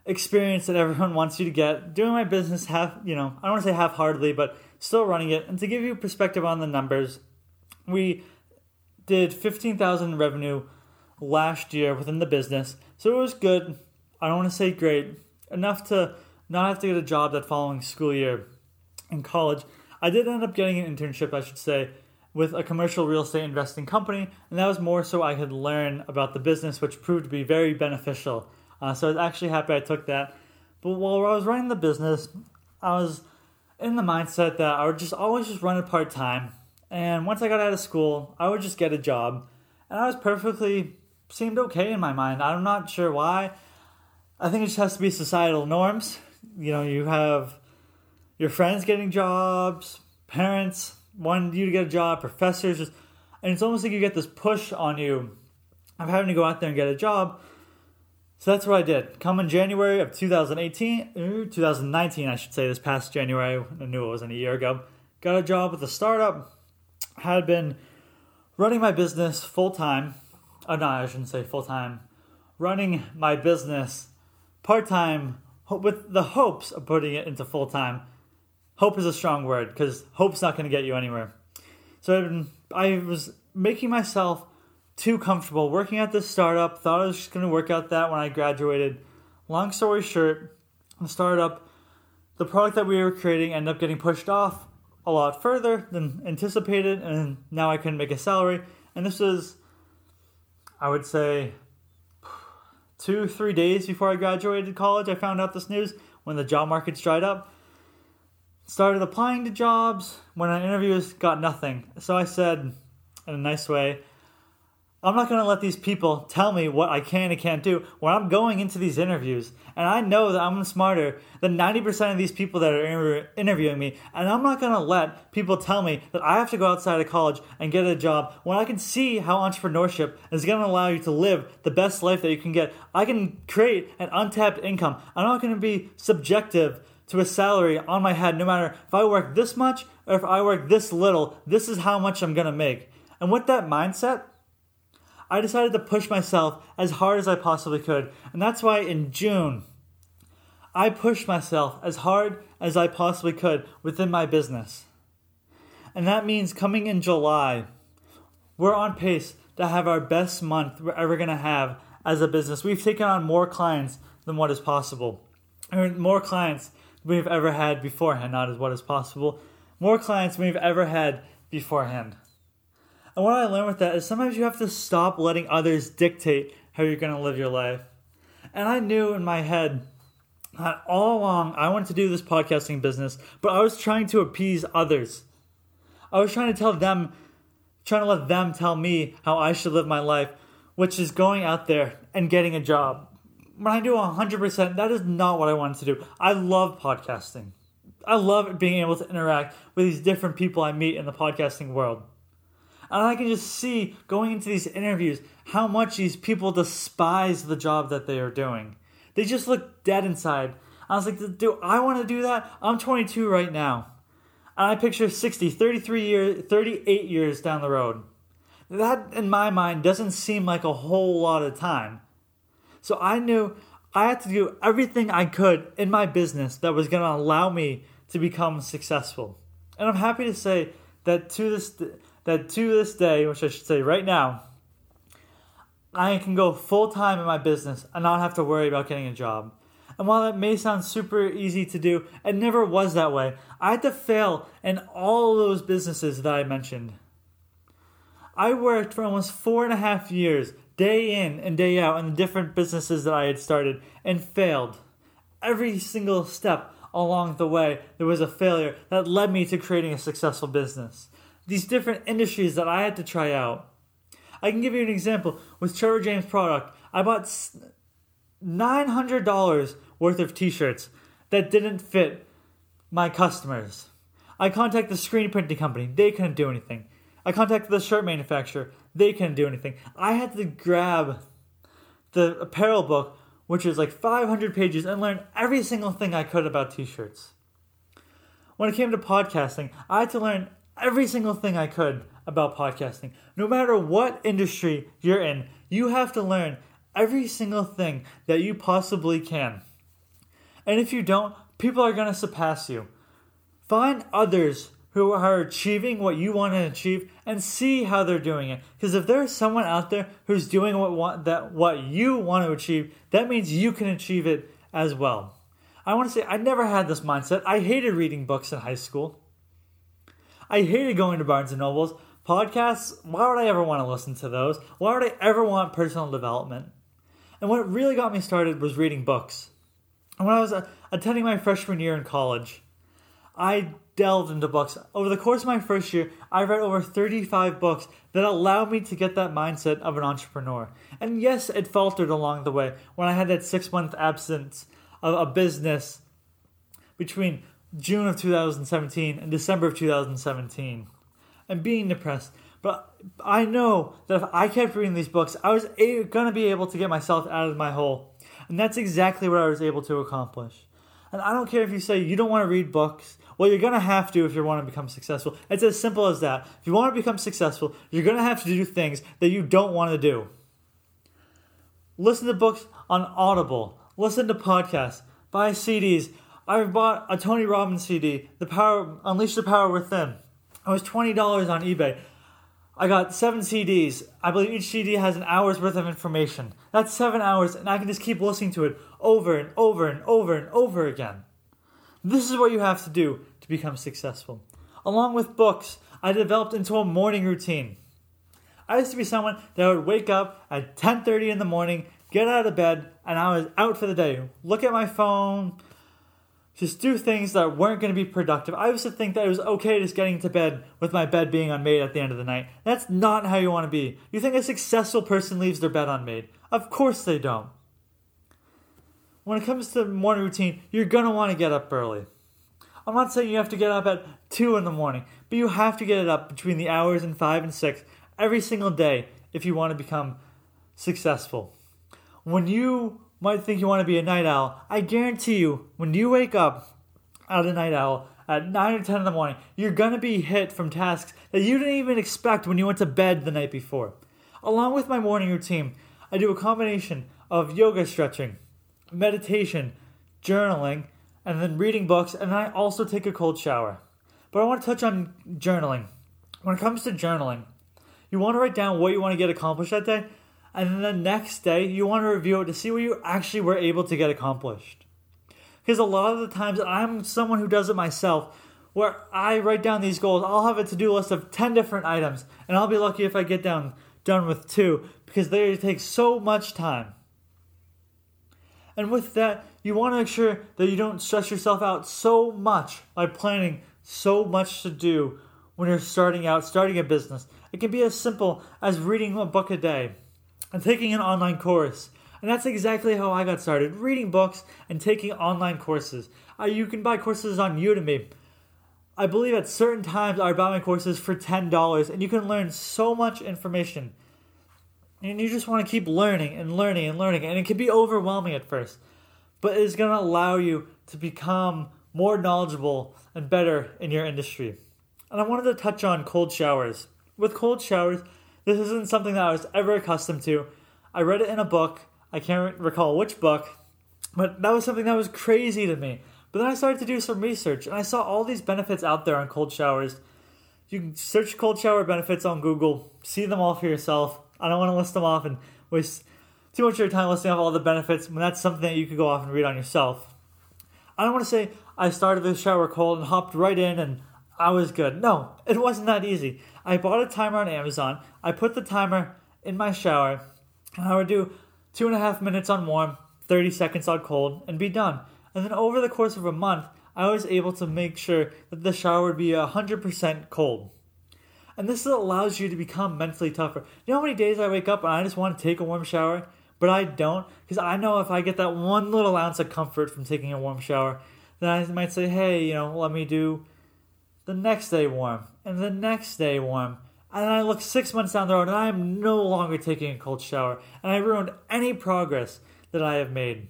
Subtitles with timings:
[0.05, 1.93] experience that everyone wants you to get.
[1.93, 5.05] Doing my business half, you know, I don't want to say half heartedly, but still
[5.05, 5.47] running it.
[5.47, 7.19] And to give you perspective on the numbers,
[7.87, 8.23] we
[9.05, 10.63] did 15,000 revenue
[11.21, 12.75] last year within the business.
[12.97, 13.77] So it was good.
[14.21, 15.19] I don't want to say great,
[15.51, 16.15] enough to
[16.49, 18.47] not have to get a job that following school year
[19.15, 19.63] in college.
[20.01, 21.89] I did end up getting an internship, I should say,
[22.33, 26.03] with a commercial real estate investing company, and that was more so I could learn
[26.07, 28.49] about the business, which proved to be very beneficial.
[28.81, 30.35] Uh, so I was actually happy I took that.
[30.81, 32.27] But while I was running the business,
[32.81, 33.21] I was
[33.79, 36.51] in the mindset that I would just always just run it part time.
[36.91, 39.47] And once I got out of school, I would just get a job.
[39.89, 40.95] And I was perfectly
[41.29, 42.41] seemed okay in my mind.
[42.41, 43.51] I'm not sure why.
[44.39, 46.19] I think it just has to be societal norms.
[46.57, 47.55] You know, you have
[48.37, 52.91] your friends getting jobs, parents wanting you to get a job, professors, just,
[53.41, 55.37] and it's almost like you get this push on you
[55.99, 57.39] of having to go out there and get a job.
[58.39, 59.19] So that's what I did.
[59.19, 64.05] Come in January of 2018, uh, 2019, I should say, this past January, I knew
[64.05, 64.81] it wasn't a year ago,
[65.21, 66.51] got a job with a startup,
[67.17, 67.77] had been
[68.57, 70.15] running my business full time.
[70.67, 72.01] Oh, no, I shouldn't say full time.
[72.59, 74.07] Running my business
[74.63, 78.01] part time with the hopes of putting it into full time.
[78.77, 81.33] Hope is a strong word because hope's not going to get you anywhere.
[82.01, 84.45] So I was making myself
[84.95, 86.81] too comfortable working at this startup.
[86.81, 88.97] Thought I was just going to work out that when I graduated.
[89.47, 90.57] Long story short,
[90.99, 91.67] the startup,
[92.37, 94.67] the product that we were creating ended up getting pushed off
[95.05, 98.61] a lot further than anticipated, and now I couldn't make a salary.
[98.95, 99.57] And this was,
[100.81, 101.53] I would say,
[102.97, 106.67] two, three days before I graduated college, I found out this news when the job
[106.69, 107.53] market's dried up.
[108.67, 110.17] Started applying to jobs.
[110.33, 111.91] When I interviews, got nothing.
[111.99, 112.73] So I said,
[113.27, 113.99] in a nice way,
[115.03, 117.85] I'm not going to let these people tell me what I can and can't do
[117.99, 119.51] when I'm going into these interviews.
[119.75, 123.77] And I know that I'm smarter than 90% of these people that are inter- interviewing
[123.77, 123.97] me.
[124.15, 126.99] And I'm not going to let people tell me that I have to go outside
[126.99, 130.65] of college and get a job when I can see how entrepreneurship is going to
[130.65, 132.73] allow you to live the best life that you can get.
[132.95, 134.99] I can create an untapped income.
[135.15, 138.93] I'm not going to be subjective to a salary on my head no matter if
[138.93, 141.37] I work this much or if I work this little.
[141.45, 142.89] This is how much I'm to make.
[143.19, 144.23] And with that mindset,
[145.29, 148.11] I decided to push myself as hard as I possibly could.
[148.33, 149.63] And that's why in June,
[150.73, 154.85] I pushed myself as hard as I possibly could within my business.
[155.95, 157.65] And that means coming in July,
[158.57, 162.63] we're on pace to have our best month we're ever to have as a business.
[162.63, 165.23] We've taken on more clients than what is possible.
[165.71, 166.71] Or more clients
[167.05, 169.39] we've ever had beforehand, not as what is possible.
[169.79, 172.17] More clients than we've ever had beforehand.
[173.15, 176.53] And what I learned with that is sometimes you have to stop letting others dictate
[176.73, 177.81] how you're going to live your life.
[178.53, 179.87] And I knew in my head
[180.57, 184.19] that all along I wanted to do this podcasting business, but I was trying to
[184.19, 185.23] appease others.
[186.11, 187.13] I was trying to tell them,
[187.85, 190.29] trying to let them tell me how I should live my life,
[190.75, 193.07] which is going out there and getting a job.
[193.57, 196.05] When I do 100%, that is not what I wanted to do.
[196.19, 197.51] I love podcasting.
[198.05, 201.73] I love being able to interact with these different people I meet in the podcasting
[201.73, 202.03] world.
[202.91, 207.55] And I can just see going into these interviews how much these people despise the
[207.55, 208.75] job that they are doing.
[209.15, 210.53] They just look dead inside.
[210.89, 212.51] I was like, do I want to do that?
[212.61, 213.87] I'm 22 right now.
[214.57, 218.03] And I picture 60, 33 years, 38 years down the road.
[218.69, 222.01] That, in my mind, doesn't seem like a whole lot of time.
[222.85, 223.55] So I knew
[223.95, 227.49] I had to do everything I could in my business that was going to allow
[227.49, 229.39] me to become successful.
[229.79, 230.69] And I'm happy to say
[231.03, 231.81] that to this
[232.25, 234.43] that to this day, which I should say right now,
[235.95, 239.07] I can go full time in my business and not have to worry about getting
[239.07, 239.51] a job.
[239.97, 243.33] And while that may sound super easy to do, it never was that way.
[243.59, 246.93] I had to fail in all those businesses that I mentioned.
[248.37, 252.07] I worked for almost four and a half years, day in and day out, in
[252.07, 254.77] the different businesses that I had started and failed.
[255.41, 259.93] Every single step along the way, there was a failure that led me to creating
[259.93, 261.09] a successful business.
[261.47, 263.71] These different industries that I had to try out.
[264.41, 265.39] I can give you an example.
[265.59, 267.23] With Trevor James product, I bought
[268.43, 270.89] $900 worth of t shirts
[271.29, 272.25] that didn't fit
[272.91, 273.87] my customers.
[274.39, 276.85] I contacted the screen printing company, they couldn't do anything.
[277.25, 279.75] I contacted the shirt manufacturer, they couldn't do anything.
[279.95, 281.19] I had to grab
[282.13, 286.45] the apparel book, which is like 500 pages, and learn every single thing I could
[286.45, 287.33] about t shirts.
[288.57, 290.49] When it came to podcasting, I had to learn
[290.81, 293.11] every single thing I could about podcasting.
[293.35, 296.57] No matter what industry you're in, you have to learn
[296.95, 299.61] every single thing that you possibly can.
[300.65, 302.87] And if you don't, people are going to surpass you.
[303.67, 308.49] Find others who are achieving what you want to achieve and see how they're doing
[308.49, 308.61] it.
[308.77, 312.53] Because if there's someone out there who's doing what want, that what you want to
[312.53, 315.37] achieve, that means you can achieve it as well.
[315.85, 317.43] I want to say I never had this mindset.
[317.45, 319.19] I hated reading books in high school.
[320.49, 321.93] I hated going to Barnes and Nobles.
[322.25, 324.59] Podcasts, why would I ever want to listen to those?
[324.77, 326.71] Why would I ever want personal development?
[327.41, 329.49] And what really got me started was reading books.
[330.17, 332.61] And when I was uh, attending my freshman year in college,
[333.37, 334.77] I delved into books.
[334.93, 338.81] Over the course of my first year, I read over 35 books that allowed me
[338.81, 340.69] to get that mindset of an entrepreneur.
[340.99, 344.67] And yes, it faltered along the way when I had that six month absence
[345.01, 346.01] of a business
[346.97, 347.43] between
[347.77, 350.87] June of 2017 and December of 2017
[351.47, 352.31] and being depressed.
[352.61, 356.45] But I know that if I kept reading these books, I was going to be
[356.45, 358.15] able to get myself out of my hole.
[358.47, 360.65] And that's exactly what I was able to accomplish.
[361.11, 363.17] And I don't care if you say you don't want to read books.
[363.37, 365.37] Well, you're going to have to if you want to become successful.
[365.49, 366.47] It's as simple as that.
[366.61, 369.41] If you want to become successful, you're going to have to do things that you
[369.41, 370.29] don't want to do.
[371.97, 373.79] Listen to books on Audible.
[373.97, 375.01] Listen to podcasts.
[375.31, 376.11] Buy CDs.
[376.47, 380.15] I bought a Tony Robbins CD, The Power Unleash the Power Within.
[380.65, 381.97] It was twenty dollars on eBay.
[382.77, 384.03] I got seven CDs.
[384.21, 386.53] I believe each CD has an hour's worth of information.
[386.73, 390.03] That's seven hours, and I can just keep listening to it over and over and
[390.03, 391.24] over and over again.
[392.05, 394.43] This is what you have to do to become successful.
[394.85, 397.77] Along with books, I developed into a morning routine.
[398.69, 402.27] I used to be someone that would wake up at 10:30 in the morning, get
[402.27, 404.21] out of bed, and I was out for the day.
[404.43, 405.53] Look at my phone,
[406.53, 408.53] just do things that weren't going to be productive.
[408.53, 411.31] I used to think that it was okay just getting to bed with my bed
[411.31, 412.45] being unmade at the end of the night.
[412.63, 413.97] That's not how you want to be.
[414.11, 416.29] You think a successful person leaves their bed unmade?
[416.51, 417.47] Of course they don't.
[419.25, 422.05] When it comes to morning routine, you're going to want to get up early.
[422.85, 425.47] I'm not saying you have to get up at 2 in the morning, but you
[425.47, 427.83] have to get it up between the hours and 5 and 6
[428.19, 430.17] every single day if you want to become
[430.75, 431.55] successful.
[432.23, 435.95] When you might think you want to be a night owl, I guarantee you, when
[435.95, 436.77] you wake up
[437.27, 440.21] out a night owl at 9 or 10 in the morning, you're going to be
[440.21, 443.49] hit from tasks that you didn't even expect when you went to bed the night
[443.49, 443.95] before.
[444.43, 445.73] Along with my morning routine,
[446.11, 448.37] I do a combination of yoga stretching,
[448.91, 449.73] meditation,
[450.23, 450.85] journaling,
[451.23, 453.79] and then reading books, and I also take a cold shower.
[454.31, 455.85] But I want to touch on journaling.
[456.41, 457.45] When it comes to journaling,
[458.11, 460.05] you You want to write down what you want to get accomplished that day,
[460.53, 463.41] and then the next day you want to review it to see what you actually
[463.41, 464.85] were able to get accomplished.
[465.65, 469.63] Because a lot of the times I'm someone who does it myself, where I write
[469.63, 470.23] down these goals.
[470.25, 473.17] I'll have a to do list of 10 different items, and I'll be lucky if
[473.17, 473.73] I get down
[474.05, 476.94] done with two because they take so much time.
[478.77, 482.31] And with that, you want to make sure that you don't stress yourself out so
[482.31, 485.19] much by planning so much to do
[485.55, 487.27] when you're starting out, starting a business.
[487.51, 489.93] It can be as simple as reading a book a day
[490.51, 491.89] and taking an online course.
[492.21, 496.09] And that's exactly how I got started reading books and taking online courses.
[496.39, 498.07] Uh, you can buy courses on Udemy.
[498.97, 502.49] I believe at certain times I buy my courses for $10 and you can learn
[502.49, 503.93] so much information.
[505.05, 507.25] And you just want to keep learning and learning and learning.
[507.25, 508.79] And it can be overwhelming at first,
[509.39, 514.57] but it's going to allow you to become more knowledgeable and better in your industry.
[515.11, 516.87] And I wanted to touch on cold showers.
[517.17, 518.01] With cold showers,
[518.45, 520.47] this isn't something that I was ever accustomed to.
[520.91, 521.81] I read it in a book.
[522.11, 523.47] I can't recall which book,
[524.15, 526.01] but that was something that was crazy to me.
[526.31, 529.05] But then I started to do some research and I saw all these benefits out
[529.05, 529.97] there on cold showers.
[530.69, 534.21] You can search cold shower benefits on Google, see them all for yourself.
[534.39, 535.37] I don't want to list them off and
[535.69, 536.03] waste
[536.53, 538.87] too much of your time listing off all the benefits when that's something that you
[538.87, 540.15] could go off and read on yourself.
[540.97, 544.01] I don't want to say I started the shower cold and hopped right in and
[544.39, 545.01] I was good.
[545.01, 546.41] No, it wasn't that easy.
[546.63, 547.99] I bought a timer on Amazon.
[548.23, 550.21] I put the timer in my shower
[550.77, 551.33] and I would do
[551.73, 555.01] two and a half minutes on warm, 30 seconds on cold, and be done.
[555.33, 558.63] And then over the course of a month, I was able to make sure that
[558.63, 560.69] the shower would be 100% cold.
[561.57, 563.63] And this allows you to become mentally tougher.
[563.85, 565.63] You know how many days I wake up and I just want to take a
[565.63, 566.27] warm shower,
[566.59, 567.25] but I don't?
[567.45, 570.39] Because I know if I get that one little ounce of comfort from taking a
[570.39, 570.99] warm shower,
[571.39, 573.45] then I might say, hey, you know, let me do
[574.25, 576.77] the next day warm, and the next day warm.
[577.13, 579.99] And I look six months down the road and I am no longer taking a
[579.99, 582.39] cold shower, and I ruined any progress
[582.71, 583.49] that I have made.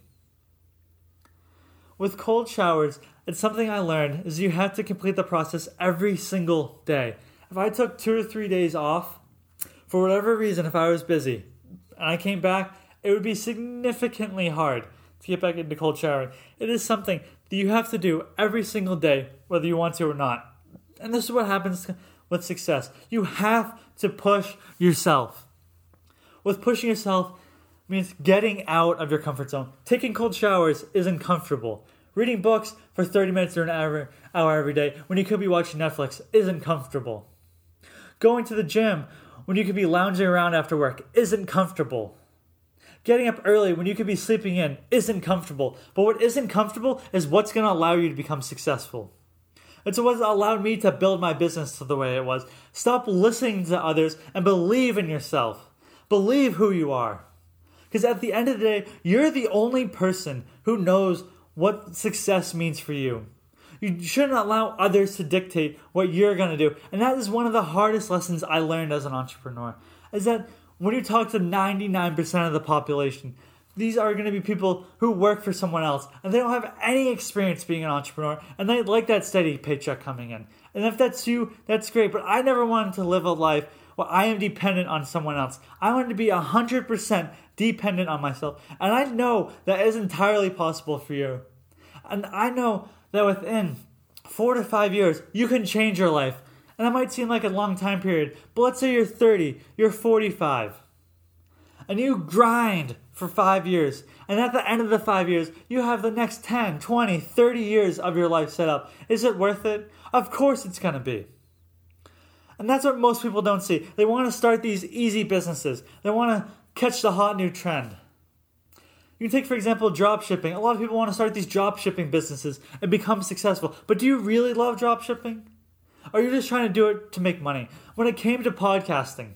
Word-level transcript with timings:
With 1.97 2.17
cold 2.17 2.49
showers, 2.49 2.99
it's 3.25 3.39
something 3.39 3.69
I 3.69 3.79
learned 3.79 4.25
is 4.25 4.39
you 4.39 4.51
have 4.51 4.75
to 4.75 4.83
complete 4.83 5.15
the 5.15 5.23
process 5.23 5.69
every 5.79 6.17
single 6.17 6.81
day. 6.85 7.15
If 7.55 7.59
I 7.59 7.69
took 7.69 7.97
two 7.97 8.13
or 8.17 8.21
three 8.21 8.49
days 8.49 8.75
off, 8.75 9.17
for 9.87 10.01
whatever 10.01 10.35
reason, 10.35 10.65
if 10.65 10.75
I 10.75 10.89
was 10.89 11.03
busy, 11.03 11.45
and 11.97 12.09
I 12.09 12.17
came 12.17 12.41
back, 12.41 12.77
it 13.01 13.11
would 13.11 13.23
be 13.23 13.33
significantly 13.33 14.49
hard 14.49 14.83
to 15.21 15.27
get 15.27 15.39
back 15.39 15.55
into 15.55 15.73
cold 15.73 15.97
showering. 15.97 16.31
It 16.59 16.69
is 16.69 16.83
something 16.83 17.21
that 17.49 17.55
you 17.55 17.69
have 17.69 17.89
to 17.91 17.97
do 17.97 18.25
every 18.37 18.61
single 18.61 18.97
day, 18.97 19.29
whether 19.47 19.65
you 19.65 19.77
want 19.77 19.95
to 19.95 20.09
or 20.09 20.13
not. 20.13 20.53
And 20.99 21.13
this 21.13 21.23
is 21.23 21.31
what 21.31 21.45
happens 21.45 21.87
with 22.29 22.43
success. 22.43 22.89
You 23.09 23.23
have 23.23 23.79
to 23.99 24.09
push 24.09 24.55
yourself. 24.77 25.47
With 26.43 26.61
pushing 26.61 26.89
yourself, 26.89 27.39
means 27.87 28.15
getting 28.21 28.67
out 28.67 29.01
of 29.01 29.09
your 29.09 29.21
comfort 29.21 29.51
zone. 29.51 29.71
Taking 29.85 30.13
cold 30.13 30.35
showers 30.35 30.83
isn't 30.93 31.19
comfortable. 31.19 31.87
Reading 32.15 32.41
books 32.41 32.75
for 32.93 33.05
30 33.05 33.31
minutes 33.31 33.55
or 33.55 33.63
an 33.63 33.69
hour, 33.69 34.09
hour 34.33 34.59
every 34.59 34.73
day 34.73 34.97
when 35.07 35.17
you 35.17 35.23
could 35.23 35.39
be 35.39 35.47
watching 35.47 35.79
Netflix 35.79 36.19
isn't 36.33 36.59
comfortable. 36.59 37.29
Going 38.19 38.45
to 38.45 38.55
the 38.55 38.63
gym 38.63 39.05
when 39.45 39.57
you 39.57 39.65
could 39.65 39.75
be 39.75 39.85
lounging 39.85 40.27
around 40.27 40.53
after 40.53 40.77
work 40.77 41.07
isn't 41.13 41.45
comfortable. 41.45 42.17
Getting 43.03 43.27
up 43.27 43.41
early 43.45 43.73
when 43.73 43.85
you 43.85 43.93
could 43.93 44.07
be 44.07 44.15
sleeping 44.15 44.55
in 44.55 44.77
isn't 44.89 45.21
comfortable. 45.21 45.77
But 45.93 46.03
what 46.03 46.21
isn't 46.21 46.47
comfortable 46.47 47.01
is 47.13 47.27
what's 47.27 47.51
going 47.51 47.65
to 47.65 47.71
allow 47.71 47.93
you 47.93 48.09
to 48.09 48.15
become 48.15 48.41
successful. 48.41 49.13
It's 49.85 49.99
what 49.99 50.19
allowed 50.19 50.63
me 50.63 50.77
to 50.77 50.91
build 50.91 51.21
my 51.21 51.33
business 51.33 51.77
to 51.77 51.83
the 51.83 51.95
way 51.95 52.15
it 52.15 52.25
was. 52.25 52.45
Stop 52.71 53.05
listening 53.05 53.65
to 53.65 53.83
others 53.83 54.17
and 54.33 54.43
believe 54.43 54.97
in 54.97 55.07
yourself. 55.07 55.69
Believe 56.09 56.55
who 56.55 56.71
you 56.71 56.91
are. 56.91 57.25
Because 57.83 58.03
at 58.03 58.21
the 58.21 58.33
end 58.33 58.49
of 58.49 58.59
the 58.59 58.65
day, 58.65 58.85
you're 59.03 59.29
the 59.29 59.47
only 59.49 59.87
person 59.87 60.45
who 60.63 60.77
knows 60.77 61.23
what 61.53 61.95
success 61.95 62.55
means 62.55 62.79
for 62.79 62.93
you. 62.93 63.27
You 63.79 64.01
shouldn't 64.01 64.33
allow 64.33 64.69
others 64.77 65.15
to 65.17 65.23
dictate 65.23 65.79
what 65.91 66.13
you're 66.13 66.35
going 66.35 66.51
to 66.51 66.57
do. 66.57 66.75
And 66.91 67.01
that 67.01 67.17
is 67.17 67.29
one 67.29 67.45
of 67.45 67.53
the 67.53 67.63
hardest 67.63 68.09
lessons 68.09 68.43
I 68.43 68.59
learned 68.59 68.93
as 68.93 69.05
an 69.05 69.13
entrepreneur. 69.13 69.75
Is 70.11 70.25
that 70.25 70.49
when 70.77 70.95
you 70.95 71.01
talk 71.01 71.29
to 71.31 71.39
99% 71.39 72.47
of 72.47 72.53
the 72.53 72.59
population, 72.59 73.35
these 73.77 73.97
are 73.97 74.13
going 74.13 74.25
to 74.25 74.31
be 74.31 74.41
people 74.41 74.85
who 74.99 75.11
work 75.11 75.43
for 75.43 75.51
someone 75.51 75.83
else 75.83 76.07
and 76.23 76.33
they 76.33 76.39
don't 76.39 76.51
have 76.51 76.73
any 76.81 77.11
experience 77.11 77.63
being 77.63 77.83
an 77.83 77.91
entrepreneur 77.91 78.41
and 78.57 78.69
they 78.69 78.81
like 78.81 79.07
that 79.07 79.25
steady 79.25 79.57
paycheck 79.57 79.99
coming 80.01 80.31
in. 80.31 80.47
And 80.73 80.85
if 80.85 80.97
that's 80.97 81.27
you, 81.27 81.53
that's 81.65 81.89
great. 81.89 82.11
But 82.11 82.23
I 82.25 82.41
never 82.41 82.65
wanted 82.65 82.93
to 82.93 83.03
live 83.03 83.25
a 83.25 83.33
life 83.33 83.67
where 83.95 84.07
I 84.07 84.25
am 84.25 84.39
dependent 84.39 84.87
on 84.87 85.05
someone 85.05 85.37
else. 85.37 85.59
I 85.81 85.93
wanted 85.93 86.09
to 86.09 86.15
be 86.15 86.27
100% 86.27 87.33
dependent 87.55 88.09
on 88.09 88.21
myself. 88.21 88.61
And 88.79 88.93
I 88.93 89.05
know 89.05 89.51
that 89.65 89.85
is 89.85 89.95
entirely 89.95 90.49
possible 90.49 90.99
for 90.99 91.13
you. 91.13 91.41
And 92.09 92.25
I 92.27 92.49
know 92.49 92.89
that 93.15 93.25
within 93.25 93.77
four 94.23 94.53
to 94.53 94.63
five 94.63 94.93
years, 94.93 95.21
you 95.33 95.47
can 95.47 95.65
change 95.65 95.99
your 95.99 96.09
life. 96.09 96.41
And 96.77 96.85
that 96.85 96.93
might 96.93 97.13
seem 97.13 97.29
like 97.29 97.43
a 97.43 97.49
long 97.49 97.75
time 97.77 98.01
period, 98.01 98.37
but 98.53 98.61
let's 98.63 98.79
say 98.79 98.91
you're 98.91 99.05
30, 99.05 99.61
you're 99.77 99.91
45, 99.91 100.81
and 101.87 101.99
you 101.99 102.17
grind 102.17 102.97
for 103.11 103.29
five 103.29 103.65
years. 103.65 104.03
And 104.27 104.39
at 104.41 104.51
the 104.51 104.69
end 104.69 104.81
of 104.81 104.89
the 104.89 104.99
five 104.99 105.29
years, 105.29 105.51
you 105.69 105.81
have 105.81 106.01
the 106.01 106.11
next 106.11 106.43
10, 106.43 106.79
20, 106.79 107.19
30 107.19 107.59
years 107.61 107.97
of 107.97 108.17
your 108.17 108.27
life 108.27 108.49
set 108.49 108.67
up. 108.67 108.91
Is 109.07 109.23
it 109.23 109.37
worth 109.37 109.65
it? 109.65 109.89
Of 110.11 110.31
course 110.31 110.65
it's 110.65 110.79
going 110.79 110.95
to 110.95 110.99
be. 110.99 111.27
And 112.59 112.69
that's 112.69 112.83
what 112.85 112.97
most 112.97 113.21
people 113.21 113.41
don't 113.41 113.63
see. 113.63 113.87
They 113.95 114.05
want 114.05 114.27
to 114.27 114.31
start 114.31 114.61
these 114.61 114.83
easy 114.85 115.23
businesses. 115.23 115.83
They 116.03 116.09
want 116.09 116.45
to 116.45 116.51
catch 116.73 117.01
the 117.01 117.13
hot 117.13 117.37
new 117.37 117.49
trend. 117.49 117.95
You 119.17 119.29
can 119.29 119.39
take, 119.39 119.45
for 119.45 119.55
example, 119.55 119.89
drop 119.89 120.23
shipping. 120.23 120.53
A 120.53 120.59
lot 120.59 120.75
of 120.75 120.81
people 120.81 120.97
want 120.97 121.09
to 121.09 121.13
start 121.13 121.33
these 121.33 121.45
drop 121.45 121.77
shipping 121.77 122.11
businesses 122.11 122.59
and 122.81 122.91
become 122.91 123.23
successful. 123.23 123.75
But 123.87 123.99
do 123.99 124.05
you 124.05 124.17
really 124.17 124.53
love 124.53 124.77
drop 124.77 125.03
shipping? 125.03 125.47
Or 126.11 126.19
are 126.19 126.23
you 126.23 126.31
just 126.31 126.49
trying 126.49 126.67
to 126.67 126.73
do 126.73 126.87
it 126.87 127.11
to 127.13 127.21
make 127.21 127.41
money? 127.41 127.69
When 127.95 128.07
it 128.07 128.17
came 128.17 128.43
to 128.43 128.51
podcasting, 128.51 129.31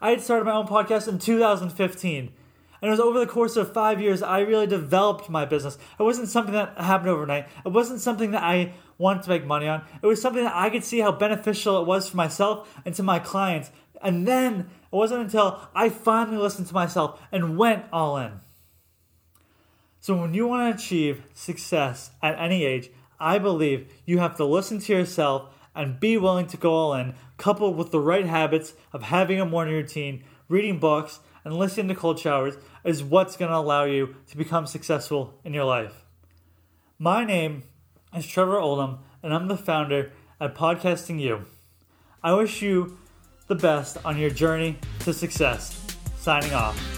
I 0.00 0.10
had 0.10 0.20
started 0.20 0.44
my 0.44 0.52
own 0.52 0.66
podcast 0.66 1.08
in 1.08 1.18
2015. 1.18 2.32
And 2.80 2.88
it 2.88 2.90
was 2.90 3.00
over 3.00 3.18
the 3.18 3.26
course 3.26 3.56
of 3.56 3.72
five 3.72 4.00
years 4.00 4.22
I 4.22 4.40
really 4.40 4.66
developed 4.66 5.28
my 5.28 5.44
business. 5.44 5.78
It 5.98 6.02
wasn't 6.02 6.28
something 6.28 6.54
that 6.54 6.78
happened 6.78 7.08
overnight. 7.08 7.48
It 7.64 7.72
wasn't 7.72 8.00
something 8.00 8.30
that 8.32 8.42
I 8.42 8.74
wanted 8.98 9.24
to 9.24 9.30
make 9.30 9.46
money 9.46 9.66
on. 9.66 9.82
It 10.00 10.06
was 10.06 10.22
something 10.22 10.44
that 10.44 10.54
I 10.54 10.70
could 10.70 10.84
see 10.84 11.00
how 11.00 11.10
beneficial 11.10 11.80
it 11.80 11.86
was 11.86 12.08
for 12.08 12.16
myself 12.16 12.72
and 12.84 12.94
to 12.94 13.02
my 13.02 13.18
clients. 13.18 13.70
And 14.00 14.28
then 14.28 14.70
it 14.92 14.96
wasn't 14.96 15.22
until 15.22 15.60
I 15.74 15.88
finally 15.88 16.36
listened 16.36 16.68
to 16.68 16.74
myself 16.74 17.20
and 17.32 17.58
went 17.58 17.86
all 17.92 18.16
in. 18.18 18.40
So 20.08 20.16
when 20.16 20.32
you 20.32 20.46
want 20.46 20.74
to 20.74 20.82
achieve 20.82 21.22
success 21.34 22.12
at 22.22 22.40
any 22.40 22.64
age, 22.64 22.88
I 23.20 23.38
believe 23.38 23.92
you 24.06 24.20
have 24.20 24.38
to 24.38 24.44
listen 24.46 24.78
to 24.78 24.92
yourself 24.94 25.54
and 25.74 26.00
be 26.00 26.16
willing 26.16 26.46
to 26.46 26.56
go 26.56 26.72
all 26.72 26.94
in, 26.94 27.12
coupled 27.36 27.76
with 27.76 27.90
the 27.90 28.00
right 28.00 28.24
habits 28.24 28.72
of 28.94 29.02
having 29.02 29.38
a 29.38 29.44
morning 29.44 29.74
routine, 29.74 30.24
reading 30.48 30.78
books, 30.78 31.20
and 31.44 31.58
listening 31.58 31.88
to 31.88 31.94
cold 31.94 32.18
showers 32.18 32.54
is 32.84 33.04
what's 33.04 33.36
going 33.36 33.50
to 33.50 33.58
allow 33.58 33.84
you 33.84 34.16
to 34.28 34.38
become 34.38 34.66
successful 34.66 35.38
in 35.44 35.52
your 35.52 35.66
life. 35.66 36.06
My 36.98 37.22
name 37.26 37.64
is 38.16 38.26
Trevor 38.26 38.58
Oldham, 38.58 39.00
and 39.22 39.34
I'm 39.34 39.48
the 39.48 39.58
founder 39.58 40.12
at 40.40 40.54
Podcasting 40.54 41.20
You. 41.20 41.44
I 42.24 42.32
wish 42.32 42.62
you 42.62 42.96
the 43.46 43.56
best 43.56 43.98
on 44.06 44.16
your 44.16 44.30
journey 44.30 44.78
to 45.00 45.12
success. 45.12 45.78
Signing 46.16 46.54
off. 46.54 46.97